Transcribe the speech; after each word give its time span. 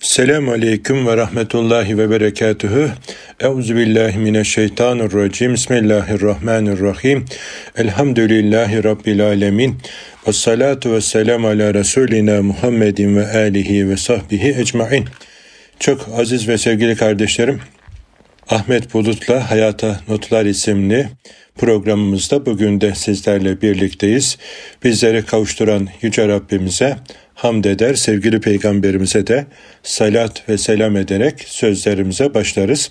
Selamun 0.00 0.52
Aleyküm 0.52 1.06
ve 1.06 1.16
Rahmetullahi 1.16 1.98
ve 1.98 2.10
Berekatühü. 2.10 2.90
Euzu 3.40 3.76
billahi 3.76 4.18
mineşşeytanirracim. 4.18 5.54
Bismillahirrahmanirrahim. 5.54 7.24
Elhamdülillahi 7.76 8.84
Rabbil 8.84 9.26
alemin. 9.26 9.76
Ve 10.28 10.32
salatu 10.32 10.92
ve 10.92 11.00
selam 11.00 11.44
ala 11.44 11.74
Resulina 11.74 12.42
Muhammedin 12.42 13.16
ve 13.16 13.26
alihi 13.26 13.88
ve 13.88 13.96
sahbihi 13.96 14.60
ecmain. 14.60 15.04
Çok 15.80 16.08
aziz 16.18 16.48
ve 16.48 16.58
sevgili 16.58 16.96
kardeşlerim, 16.96 17.60
Ahmet 18.48 18.94
Bulut'la 18.94 19.50
Hayata 19.50 20.00
Notlar 20.08 20.46
isimli 20.46 21.08
programımızda 21.56 22.46
bugün 22.46 22.80
de 22.80 22.94
sizlerle 22.94 23.62
birlikteyiz. 23.62 24.38
Bizleri 24.84 25.22
kavuşturan 25.22 25.88
Yüce 26.02 26.28
Rabbimize 26.28 26.96
hamd 27.38 27.64
eder, 27.64 27.94
sevgili 27.94 28.40
peygamberimize 28.40 29.26
de 29.26 29.46
salat 29.82 30.48
ve 30.48 30.58
selam 30.58 30.96
ederek 30.96 31.34
sözlerimize 31.46 32.34
başlarız. 32.34 32.88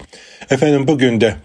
Efendim 0.49 0.87
bugün 0.87 1.21
de 1.21 1.35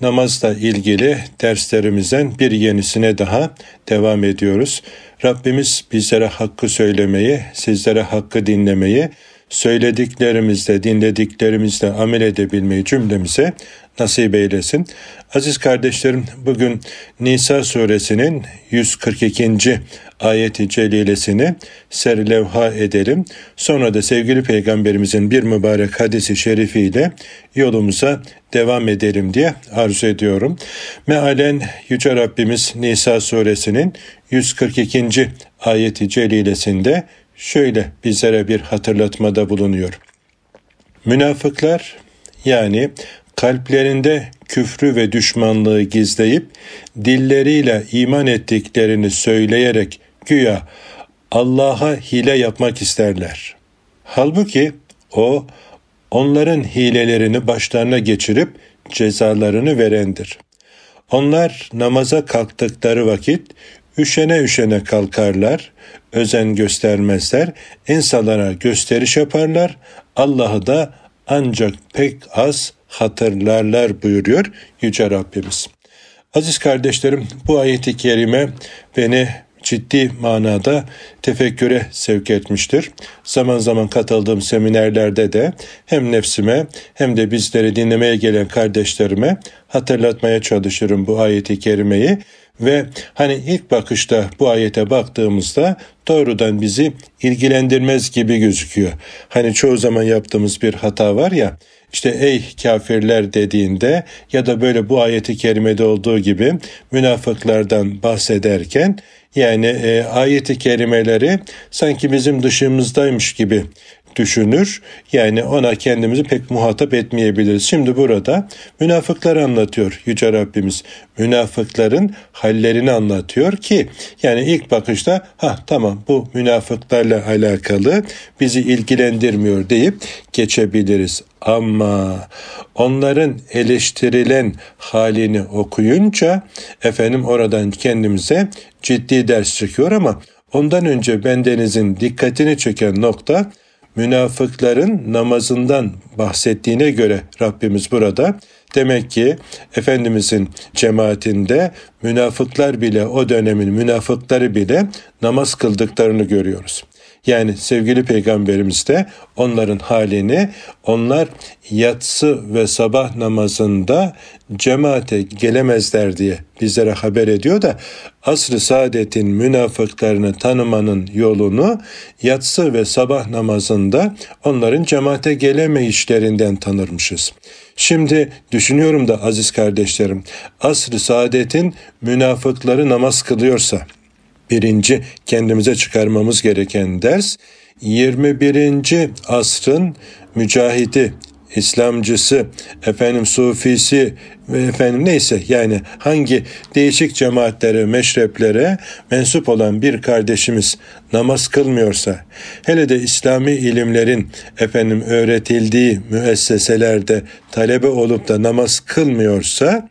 namazla 0.00 0.54
ilgili 0.54 1.18
derslerimizden 1.40 2.38
bir 2.38 2.50
yenisine 2.50 3.18
daha 3.18 3.54
devam 3.88 4.24
ediyoruz. 4.24 4.82
Rabbimiz 5.24 5.84
bizlere 5.92 6.26
hakkı 6.26 6.68
söylemeyi, 6.68 7.40
sizlere 7.54 8.02
hakkı 8.02 8.46
dinlemeyi, 8.46 9.08
söylediklerimizle, 9.52 10.82
dinlediklerimizle 10.82 11.90
amel 11.90 12.20
edebilmeyi 12.20 12.84
cümlemize 12.84 13.52
nasip 14.00 14.34
eylesin. 14.34 14.86
Aziz 15.34 15.58
kardeşlerim 15.58 16.24
bugün 16.46 16.80
Nisa 17.20 17.64
suresinin 17.64 18.42
142. 18.70 19.80
ayeti 20.20 20.68
celilesini 20.68 21.54
serlevha 21.90 22.68
edelim. 22.68 23.24
Sonra 23.56 23.94
da 23.94 24.02
sevgili 24.02 24.42
peygamberimizin 24.42 25.30
bir 25.30 25.42
mübarek 25.42 26.00
hadisi 26.00 26.36
şerifiyle 26.36 27.12
yolumuza 27.54 28.22
devam 28.52 28.88
edelim 28.88 29.34
diye 29.34 29.54
arzu 29.72 30.06
ediyorum. 30.06 30.58
Mealen 31.06 31.62
Yüce 31.88 32.16
Rabbimiz 32.16 32.72
Nisa 32.76 33.20
suresinin 33.20 33.92
142. 34.30 35.28
ayeti 35.60 36.08
celilesinde 36.08 37.04
şöyle 37.42 37.92
bizlere 38.04 38.48
bir 38.48 38.60
hatırlatmada 38.60 39.48
bulunuyor. 39.50 40.00
Münafıklar 41.04 41.96
yani 42.44 42.90
kalplerinde 43.36 44.28
küfrü 44.48 44.96
ve 44.96 45.12
düşmanlığı 45.12 45.82
gizleyip 45.82 46.46
dilleriyle 47.04 47.82
iman 47.92 48.26
ettiklerini 48.26 49.10
söyleyerek 49.10 50.00
güya 50.26 50.62
Allah'a 51.30 51.96
hile 51.96 52.32
yapmak 52.32 52.82
isterler. 52.82 53.56
Halbuki 54.04 54.72
o 55.12 55.46
onların 56.10 56.64
hilelerini 56.64 57.46
başlarına 57.46 57.98
geçirip 57.98 58.48
cezalarını 58.90 59.78
verendir. 59.78 60.38
Onlar 61.10 61.70
namaza 61.72 62.24
kalktıkları 62.24 63.06
vakit 63.06 63.50
üşene 63.98 64.38
üşene 64.38 64.84
kalkarlar, 64.84 65.72
özen 66.12 66.54
göstermezler, 66.54 67.48
insanlara 67.88 68.52
gösteriş 68.52 69.16
yaparlar, 69.16 69.76
Allah'ı 70.16 70.66
da 70.66 70.94
ancak 71.26 71.74
pek 71.94 72.16
az 72.34 72.72
hatırlarlar 72.88 74.02
buyuruyor 74.02 74.52
Yüce 74.80 75.10
Rabbimiz. 75.10 75.68
Aziz 76.34 76.58
kardeşlerim 76.58 77.28
bu 77.46 77.58
ayeti 77.58 77.96
kerime 77.96 78.48
beni 78.96 79.28
ciddi 79.62 80.10
manada 80.20 80.84
tefekküre 81.22 81.86
sevk 81.90 82.30
etmiştir. 82.30 82.90
Zaman 83.24 83.58
zaman 83.58 83.88
katıldığım 83.88 84.42
seminerlerde 84.42 85.32
de 85.32 85.52
hem 85.86 86.12
nefsime 86.12 86.66
hem 86.94 87.16
de 87.16 87.30
bizleri 87.30 87.76
dinlemeye 87.76 88.16
gelen 88.16 88.48
kardeşlerime 88.48 89.36
hatırlatmaya 89.68 90.42
çalışırım 90.42 91.06
bu 91.06 91.20
ayeti 91.20 91.58
kerimeyi 91.58 92.18
ve 92.60 92.86
hani 93.14 93.34
ilk 93.34 93.70
bakışta 93.70 94.30
bu 94.40 94.50
ayete 94.50 94.90
baktığımızda 94.90 95.76
doğrudan 96.08 96.60
bizi 96.60 96.92
ilgilendirmez 97.22 98.10
gibi 98.10 98.38
gözüküyor. 98.38 98.92
Hani 99.28 99.54
çoğu 99.54 99.76
zaman 99.76 100.02
yaptığımız 100.02 100.62
bir 100.62 100.74
hata 100.74 101.16
var 101.16 101.32
ya 101.32 101.56
işte 101.92 102.16
ey 102.20 102.42
kafirler 102.62 103.32
dediğinde 103.32 104.04
ya 104.32 104.46
da 104.46 104.60
böyle 104.60 104.88
bu 104.88 105.02
ayeti 105.02 105.36
kerimede 105.36 105.84
olduğu 105.84 106.18
gibi 106.18 106.54
münafıklardan 106.92 108.02
bahsederken 108.02 108.98
yani 109.34 109.66
e, 109.66 110.02
ayeti 110.02 110.58
kerimeleri 110.58 111.38
sanki 111.70 112.12
bizim 112.12 112.42
dışımızdaymış 112.42 113.32
gibi 113.32 113.64
düşünür. 114.16 114.82
Yani 115.12 115.44
ona 115.44 115.74
kendimizi 115.74 116.22
pek 116.22 116.50
muhatap 116.50 116.94
etmeyebiliriz. 116.94 117.62
Şimdi 117.62 117.96
burada 117.96 118.48
münafıklar 118.80 119.36
anlatıyor 119.36 120.02
Yüce 120.06 120.32
Rabbimiz. 120.32 120.82
Münafıkların 121.18 122.10
hallerini 122.32 122.90
anlatıyor 122.90 123.56
ki 123.56 123.88
yani 124.22 124.44
ilk 124.44 124.70
bakışta 124.70 125.26
ha 125.36 125.58
tamam 125.66 126.02
bu 126.08 126.28
münafıklarla 126.34 127.26
alakalı 127.26 128.02
bizi 128.40 128.60
ilgilendirmiyor 128.60 129.68
deyip 129.68 129.94
geçebiliriz. 130.32 131.22
Ama 131.40 132.28
onların 132.74 133.38
eleştirilen 133.50 134.54
halini 134.78 135.42
okuyunca 135.42 136.42
efendim 136.82 137.24
oradan 137.24 137.70
kendimize 137.70 138.48
ciddi 138.82 139.28
ders 139.28 139.56
çıkıyor 139.56 139.92
ama 139.92 140.22
ondan 140.52 140.86
önce 140.86 141.24
bendenizin 141.24 141.96
dikkatini 141.96 142.58
çeken 142.58 143.00
nokta 143.00 143.50
münafıkların 143.96 145.12
namazından 145.12 145.92
bahsettiğine 146.18 146.90
göre 146.90 147.20
Rabbimiz 147.42 147.92
burada 147.92 148.38
demek 148.74 149.10
ki 149.10 149.36
Efendimizin 149.76 150.48
cemaatinde 150.74 151.72
münafıklar 152.02 152.80
bile 152.80 153.06
o 153.06 153.28
dönemin 153.28 153.68
münafıkları 153.68 154.54
bile 154.54 154.86
namaz 155.22 155.54
kıldıklarını 155.54 156.22
görüyoruz. 156.22 156.84
Yani 157.26 157.56
sevgili 157.56 158.04
peygamberimiz 158.04 158.86
de 158.88 159.06
onların 159.36 159.78
halini 159.78 160.48
onlar 160.86 161.28
yatsı 161.70 162.54
ve 162.54 162.66
sabah 162.66 163.16
namazında 163.16 164.16
cemaate 164.56 165.22
gelemezler 165.22 166.16
diye 166.16 166.38
bizlere 166.60 166.92
haber 166.92 167.28
ediyor 167.28 167.62
da 167.62 167.78
asr-ı 168.22 168.60
saadetin 168.60 169.28
münafıklarını 169.28 170.34
tanımanın 170.34 171.10
yolunu 171.14 171.80
yatsı 172.22 172.74
ve 172.74 172.84
sabah 172.84 173.28
namazında 173.28 174.14
onların 174.44 174.84
cemaate 174.84 175.34
gelemeyişlerinden 175.34 176.56
tanırmışız. 176.56 177.32
Şimdi 177.76 178.32
düşünüyorum 178.52 179.08
da 179.08 179.22
aziz 179.22 179.50
kardeşlerim, 179.50 180.24
asr-ı 180.60 181.00
saadetin 181.00 181.74
münafıkları 182.00 182.88
namaz 182.88 183.22
kılıyorsa, 183.22 183.86
birinci 184.52 185.00
kendimize 185.26 185.74
çıkarmamız 185.74 186.42
gereken 186.42 187.02
ders 187.02 187.36
21. 187.80 189.10
asrın 189.28 189.96
mücahidi, 190.34 191.14
İslamcısı, 191.56 192.46
efendim 192.86 193.26
Sufisi 193.26 194.14
ve 194.48 194.62
efendim 194.62 195.04
neyse 195.04 195.40
yani 195.48 195.80
hangi 195.98 196.44
değişik 196.74 197.14
cemaatlere, 197.14 197.84
meşreplere 197.84 198.78
mensup 199.10 199.48
olan 199.48 199.82
bir 199.82 200.02
kardeşimiz 200.02 200.78
namaz 201.12 201.48
kılmıyorsa, 201.48 202.24
hele 202.66 202.88
de 202.88 202.96
İslami 202.96 203.52
ilimlerin 203.52 204.28
efendim 204.58 205.00
öğretildiği 205.00 206.00
müesseselerde 206.10 207.22
talebe 207.50 207.86
olup 207.86 208.28
da 208.28 208.42
namaz 208.42 208.80
kılmıyorsa, 208.80 209.88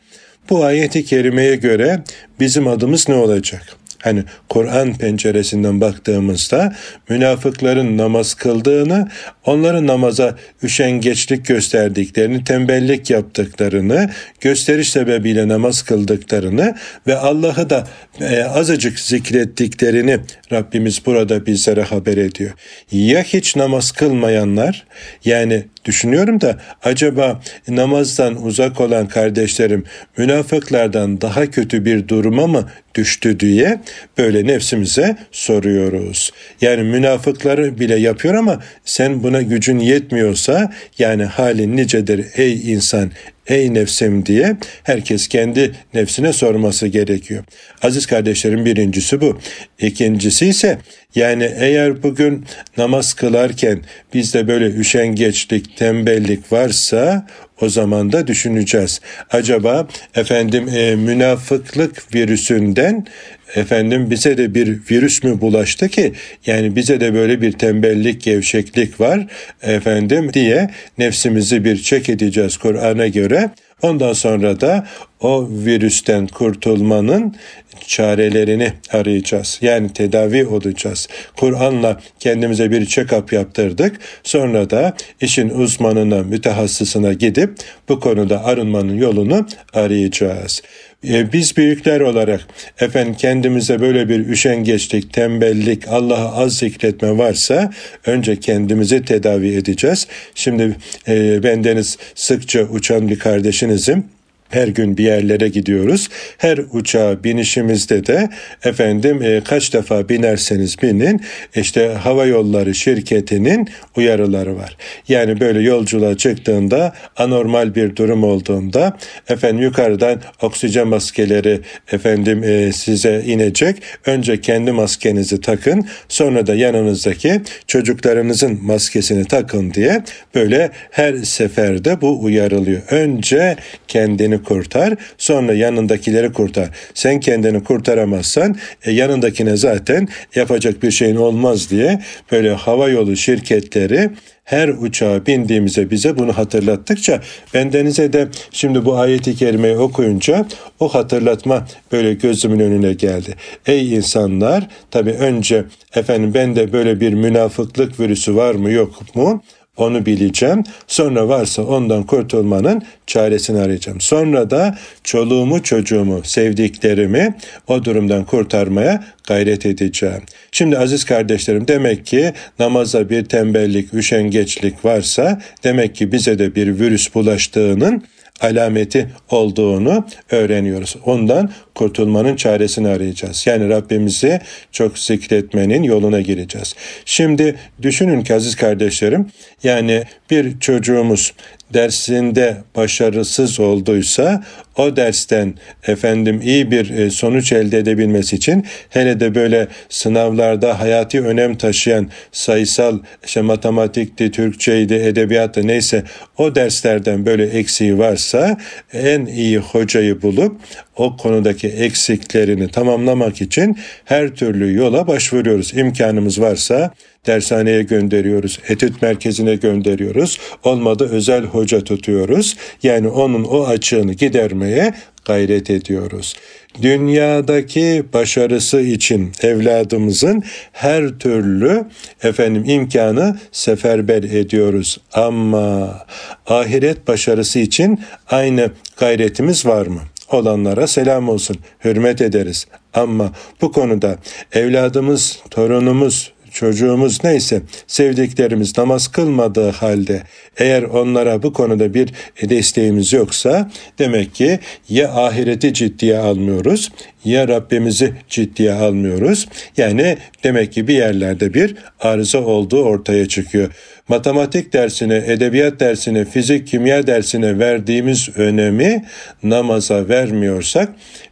bu 0.50 0.64
ayeti 0.64 1.06
kerimeye 1.06 1.56
göre 1.56 2.04
bizim 2.40 2.68
adımız 2.68 3.10
ne 3.10 3.16
olacak? 3.16 3.81
Hani 4.02 4.24
Kur'an 4.50 4.94
penceresinden 4.94 5.82
baktığımızda 5.82 6.76
münafıkların 7.10 7.98
namaz 7.98 8.34
kıldığını, 8.34 9.10
onların 9.46 9.88
namaza 9.88 10.36
üşengeçlik 10.64 11.46
gösterdiklerini, 11.46 12.44
tembellik 12.44 13.10
yaptıklarını, 13.10 14.10
gösteriş 14.42 14.90
sebebiyle 14.92 15.48
namaz 15.48 15.82
kıldıklarını 15.82 16.76
ve 17.08 17.18
Allah'ı 17.18 17.70
da 17.70 17.88
e, 18.22 18.44
azıcık 18.44 19.00
zikrettiklerini 19.00 20.20
Rabbimiz 20.52 21.06
burada 21.06 21.46
bizlere 21.46 21.82
haber 21.82 22.18
ediyor. 22.18 22.52
Ya 22.92 23.24
hiç 23.24 23.56
namaz 23.56 23.92
kılmayanlar 23.92 24.86
yani 25.26 25.66
Düşünüyorum 25.86 26.42
da 26.42 26.58
acaba 26.84 27.42
namazdan 27.68 28.44
uzak 28.44 28.82
olan 28.82 29.08
kardeşlerim 29.08 29.84
münafıklardan 30.18 31.22
daha 31.22 31.46
kötü 31.46 31.86
bir 31.86 32.08
duruma 32.08 32.48
mı 32.48 32.70
düştü 32.96 33.40
diye 33.40 33.82
böyle 34.18 34.48
nefsimize 34.48 35.18
soruyoruz. 35.32 36.32
Yani 36.62 36.84
münafıkları 36.84 37.80
bile 37.80 37.96
yapıyor 37.96 38.34
ama 38.34 38.60
sen 38.86 39.24
buna 39.24 39.42
gücün 39.42 39.80
yetmiyorsa 39.80 40.74
yani 41.00 41.24
halin 41.24 41.78
nicedir 41.78 42.26
ey 42.36 42.74
insan 42.74 43.12
ey 43.48 43.74
nefsim 43.74 44.26
diye 44.26 44.58
herkes 44.84 45.28
kendi 45.28 45.72
nefsine 45.94 46.34
sorması 46.34 46.88
gerekiyor. 46.88 47.44
Aziz 47.82 48.06
kardeşlerim 48.06 48.66
birincisi 48.66 49.22
bu. 49.22 49.40
İkincisi 49.80 50.46
ise 50.48 50.78
yani 51.16 51.52
eğer 51.58 52.04
bugün 52.04 52.46
namaz 52.78 53.14
kılarken 53.14 53.82
bizde 54.14 54.48
böyle 54.48 54.66
üşengeçlik, 54.66 55.78
tembellik 55.78 56.52
varsa 56.52 57.28
o 57.64 57.70
zaman 57.70 58.12
da 58.12 58.28
düşüneceğiz. 58.28 59.02
Acaba 59.32 59.88
efendim 60.16 60.68
e, 60.76 60.96
münafıklık 60.96 62.16
virüsünden 62.16 63.06
efendim 63.56 64.12
bize 64.12 64.38
de 64.38 64.56
bir 64.56 64.80
virüs 64.92 65.24
mü 65.24 65.42
bulaştı 65.42 65.90
ki 65.90 66.14
yani 66.46 66.76
bize 66.76 67.02
de 67.02 67.14
böyle 67.14 67.42
bir 67.42 67.52
tembellik, 67.52 68.22
gevşeklik 68.22 69.00
var 69.00 69.28
efendim 69.62 70.34
diye 70.34 70.70
nefsimizi 70.98 71.66
bir 71.66 71.78
çek 71.78 72.10
edeceğiz 72.10 72.58
Kur'an'a 72.58 73.08
göre. 73.08 73.50
Ondan 73.82 74.14
sonra 74.14 74.62
da 74.62 74.88
o 75.20 75.48
virüsten 75.50 76.28
kurtulmanın 76.28 77.36
çarelerini 77.88 78.74
arayacağız. 78.92 79.60
Yani 79.62 79.94
tedavi 79.94 80.46
olacağız. 80.46 81.08
Kur'an'la 81.38 82.02
kendimize 82.20 82.72
bir 82.72 82.86
check-up 82.86 83.36
yaptırdık. 83.36 84.00
Sonra 84.24 84.70
da 84.70 84.94
işin 85.22 85.50
uzmanına, 85.50 86.24
mütehassısına 86.24 87.14
gidip 87.14 87.54
bu 87.90 88.00
konuda 88.00 88.46
arınmanın 88.46 88.98
yolunu 88.98 89.48
arayacağız. 89.74 90.62
E, 91.10 91.34
biz 91.34 91.58
büyükler 91.58 92.00
olarak 92.02 92.48
efendim 92.80 93.14
kendimize 93.14 93.82
böyle 93.82 94.10
bir 94.10 94.28
üşengeçlik, 94.28 95.14
tembellik, 95.14 95.88
Allah'ı 95.88 96.30
az 96.30 96.58
zikretme 96.58 97.18
varsa 97.18 97.72
önce 98.06 98.40
kendimizi 98.40 99.06
tedavi 99.06 99.56
edeceğiz. 99.56 100.08
Şimdi 100.36 100.76
e, 101.08 101.44
bendeniz 101.44 101.98
sıkça 102.16 102.62
uçan 102.64 103.10
bir 103.10 103.20
kardeşinizim. 103.20 104.04
Her 104.52 104.68
gün 104.68 104.98
bir 104.98 105.04
yerlere 105.04 105.48
gidiyoruz. 105.48 106.10
Her 106.38 106.58
uçağa 106.58 107.24
binişimizde 107.24 108.06
de 108.06 108.30
efendim 108.64 109.22
e, 109.24 109.42
kaç 109.44 109.74
defa 109.74 110.10
binerseniz 110.10 110.82
binin 110.82 111.22
işte 111.56 111.88
hava 111.88 112.26
yolları 112.26 112.76
şirketinin 112.76 113.70
uyarıları 113.98 114.58
var. 114.58 114.78
Yani 115.08 115.40
böyle 115.40 115.62
yolculuğa 115.62 116.18
çıktığında 116.18 116.94
anormal 117.18 117.76
bir 117.76 117.96
durum 117.96 118.24
olduğunda 118.24 118.98
efendim 119.30 119.64
yukarıdan 119.64 120.22
oksijen 120.42 120.88
maskeleri 120.88 121.60
efendim 121.92 122.44
e, 122.44 122.72
size 122.72 123.24
inecek. 123.26 123.76
Önce 124.06 124.42
kendi 124.42 124.72
maskenizi 124.72 125.42
takın 125.42 125.86
sonra 126.10 126.48
da 126.48 126.56
yanınızdaki 126.56 127.42
çocuklarınızın 127.68 128.60
maskesini 128.62 129.26
takın 129.26 129.74
diye 129.74 130.04
böyle 130.36 130.72
her 130.92 131.18
seferde 131.18 132.02
bu 132.02 132.24
uyarılıyor. 132.24 132.82
Önce 132.90 133.56
kendini 133.88 134.41
kurtar, 134.44 134.96
sonra 135.18 135.54
yanındakileri 135.54 136.34
kurtar. 136.34 136.70
Sen 136.94 137.20
kendini 137.20 137.64
kurtaramazsan 137.64 138.56
e, 138.86 138.92
yanındakine 138.92 139.58
zaten 139.58 140.08
yapacak 140.36 140.84
bir 140.84 140.92
şeyin 140.92 141.16
olmaz 141.16 141.70
diye 141.70 142.02
böyle 142.32 142.54
hava 142.54 142.90
yolu 142.90 143.16
şirketleri 143.16 144.10
her 144.44 144.70
uçağa 144.70 145.26
bindiğimizde 145.26 145.92
bize 145.92 146.18
bunu 146.18 146.38
hatırlattıkça 146.38 147.22
bendenize 147.54 148.14
de 148.14 148.28
şimdi 148.52 148.86
bu 148.86 148.98
ayeti 148.98 149.36
kerimeyi 149.36 149.78
okuyunca 149.78 150.46
o 150.80 150.88
hatırlatma 150.88 151.68
böyle 151.92 152.14
gözümün 152.14 152.60
önüne 152.60 152.94
geldi. 152.94 153.36
Ey 153.66 153.96
insanlar 153.96 154.68
tabi 154.92 155.10
önce 155.10 155.66
efendim 155.96 156.34
bende 156.34 156.74
böyle 156.74 157.00
bir 157.00 157.14
münafıklık 157.14 158.00
virüsü 158.00 158.36
var 158.36 158.56
mı 158.56 158.72
yok 158.72 159.16
mu? 159.16 159.44
Onu 159.82 160.06
bileceğim. 160.06 160.64
Sonra 160.88 161.28
varsa 161.28 161.62
ondan 161.64 162.04
kurtulmanın 162.04 162.82
çaresini 163.08 163.60
arayacağım. 163.60 164.02
Sonra 164.02 164.50
da 164.50 164.78
çoluğumu, 165.04 165.64
çocuğumu, 165.64 166.22
sevdiklerimi 166.24 167.36
o 167.68 167.86
durumdan 167.86 168.24
kurtarmaya 168.24 169.04
gayret 169.28 169.66
edeceğim. 169.66 170.22
Şimdi 170.52 170.78
aziz 170.78 171.06
kardeşlerim 171.06 171.68
demek 171.68 172.06
ki 172.06 172.34
namaza 172.60 173.10
bir 173.10 173.26
tembellik, 173.26 173.94
üşengeçlik 173.94 174.86
varsa 174.86 175.42
demek 175.64 175.96
ki 175.96 176.12
bize 176.12 176.40
de 176.40 176.56
bir 176.56 176.80
virüs 176.80 177.16
bulaştığının 177.16 178.04
alameti 178.42 179.08
olduğunu 179.30 180.06
öğreniyoruz. 180.32 180.96
Ondan 181.06 181.52
kurtulmanın 181.76 182.36
çaresini 182.36 182.88
arayacağız. 182.88 183.48
Yani 183.48 183.70
Rabbimizi 183.70 184.40
çok 184.72 185.00
zikretmenin 185.00 185.84
yoluna 185.84 186.22
gireceğiz. 186.22 186.76
Şimdi 187.06 187.56
düşünün 187.82 188.24
ki 188.24 188.36
aziz 188.36 188.56
kardeşlerim 188.56 189.28
yani 189.64 190.04
bir 190.32 190.60
çocuğumuz 190.60 191.34
dersinde 191.74 192.58
başarısız 192.76 193.60
olduysa 193.60 194.44
o 194.78 194.96
dersten 194.96 195.54
efendim 195.88 196.42
iyi 196.44 196.72
bir 196.72 196.90
e, 196.90 197.10
sonuç 197.10 197.54
elde 197.54 197.78
edebilmesi 197.78 198.36
için 198.36 198.66
hele 198.90 199.20
de 199.20 199.36
böyle 199.36 199.68
sınavlarda 199.90 200.80
hayati 200.80 201.22
önem 201.22 201.56
taşıyan 201.56 202.10
sayısal 202.32 203.00
işte 203.26 203.42
matematikti, 203.42 204.32
Türkçeydi, 204.32 204.94
edebiyattı 204.94 205.68
neyse 205.68 206.04
o 206.38 206.56
derslerden 206.56 207.26
böyle 207.26 207.46
eksiği 207.46 207.98
varsa 207.98 208.58
en 208.94 209.26
iyi 209.26 209.58
hocayı 209.58 210.22
bulup 210.22 210.62
o 210.96 211.18
konudaki 211.18 211.68
eksiklerini 211.68 212.68
tamamlamak 212.68 213.42
için 213.42 213.78
her 214.06 214.30
türlü 214.30 214.74
yola 214.74 215.08
başvuruyoruz. 215.08 215.74
İmkanımız 215.74 216.42
varsa 216.42 216.92
dershaneye 217.26 217.84
gönderiyoruz, 217.84 218.60
etüt 218.70 219.02
merkezine 219.02 219.56
gönderiyoruz. 219.56 220.40
Olmadı 220.64 221.10
özel 221.12 221.44
hoca 221.44 221.84
tutuyoruz. 221.84 222.58
Yani 222.84 223.08
onun 223.08 223.44
o 223.44 223.68
açığını 223.68 224.14
gidermeye 224.14 224.94
gayret 225.26 225.70
ediyoruz. 225.70 226.36
Dünyadaki 226.82 228.04
başarısı 228.14 228.82
için 228.82 229.32
evladımızın 229.42 230.44
her 230.72 231.10
türlü 231.10 231.86
efendim 232.24 232.64
imkanı 232.68 233.40
seferber 233.52 234.24
ediyoruz. 234.24 234.98
Ama 235.14 235.98
ahiret 236.48 237.08
başarısı 237.08 237.60
için 237.60 238.00
aynı 238.28 238.72
gayretimiz 238.98 239.66
var 239.66 239.88
mı? 239.88 240.02
olanlara 240.34 240.88
selam 240.88 241.30
olsun, 241.30 241.58
hürmet 241.86 242.22
ederiz. 242.22 242.68
Ama 242.94 243.32
bu 243.62 243.72
konuda 243.72 244.18
evladımız, 244.54 245.40
torunumuz, 245.50 246.34
çocuğumuz 246.54 247.24
neyse 247.24 247.62
sevdiklerimiz 247.88 248.78
namaz 248.78 249.08
kılmadığı 249.08 249.70
halde 249.70 250.24
eğer 250.58 250.84
onlara 250.84 251.44
bu 251.44 251.54
konuda 251.54 251.94
bir 251.94 252.10
desteğimiz 252.42 253.14
yoksa 253.14 253.72
demek 254.00 254.36
ki 254.36 254.60
ya 254.90 255.14
ahireti 255.14 255.74
ciddiye 255.74 256.18
almıyoruz 256.18 256.90
ya 257.26 257.48
Rabbimizi 257.48 258.14
ciddiye 258.30 258.74
almıyoruz. 258.74 259.48
Yani 259.78 260.18
demek 260.44 260.74
ki 260.74 260.88
bir 260.88 260.94
yerlerde 260.94 261.54
bir 261.54 261.76
arıza 262.00 262.40
olduğu 262.40 262.84
ortaya 262.84 263.28
çıkıyor. 263.28 263.72
Matematik 264.08 264.74
dersine, 264.74 265.24
edebiyat 265.28 265.80
dersine, 265.80 266.26
fizik, 266.26 266.68
kimya 266.68 267.08
dersine 267.08 267.60
verdiğimiz 267.60 268.30
önemi 268.38 269.06
namaza 269.44 270.10
vermiyorsak 270.10 270.90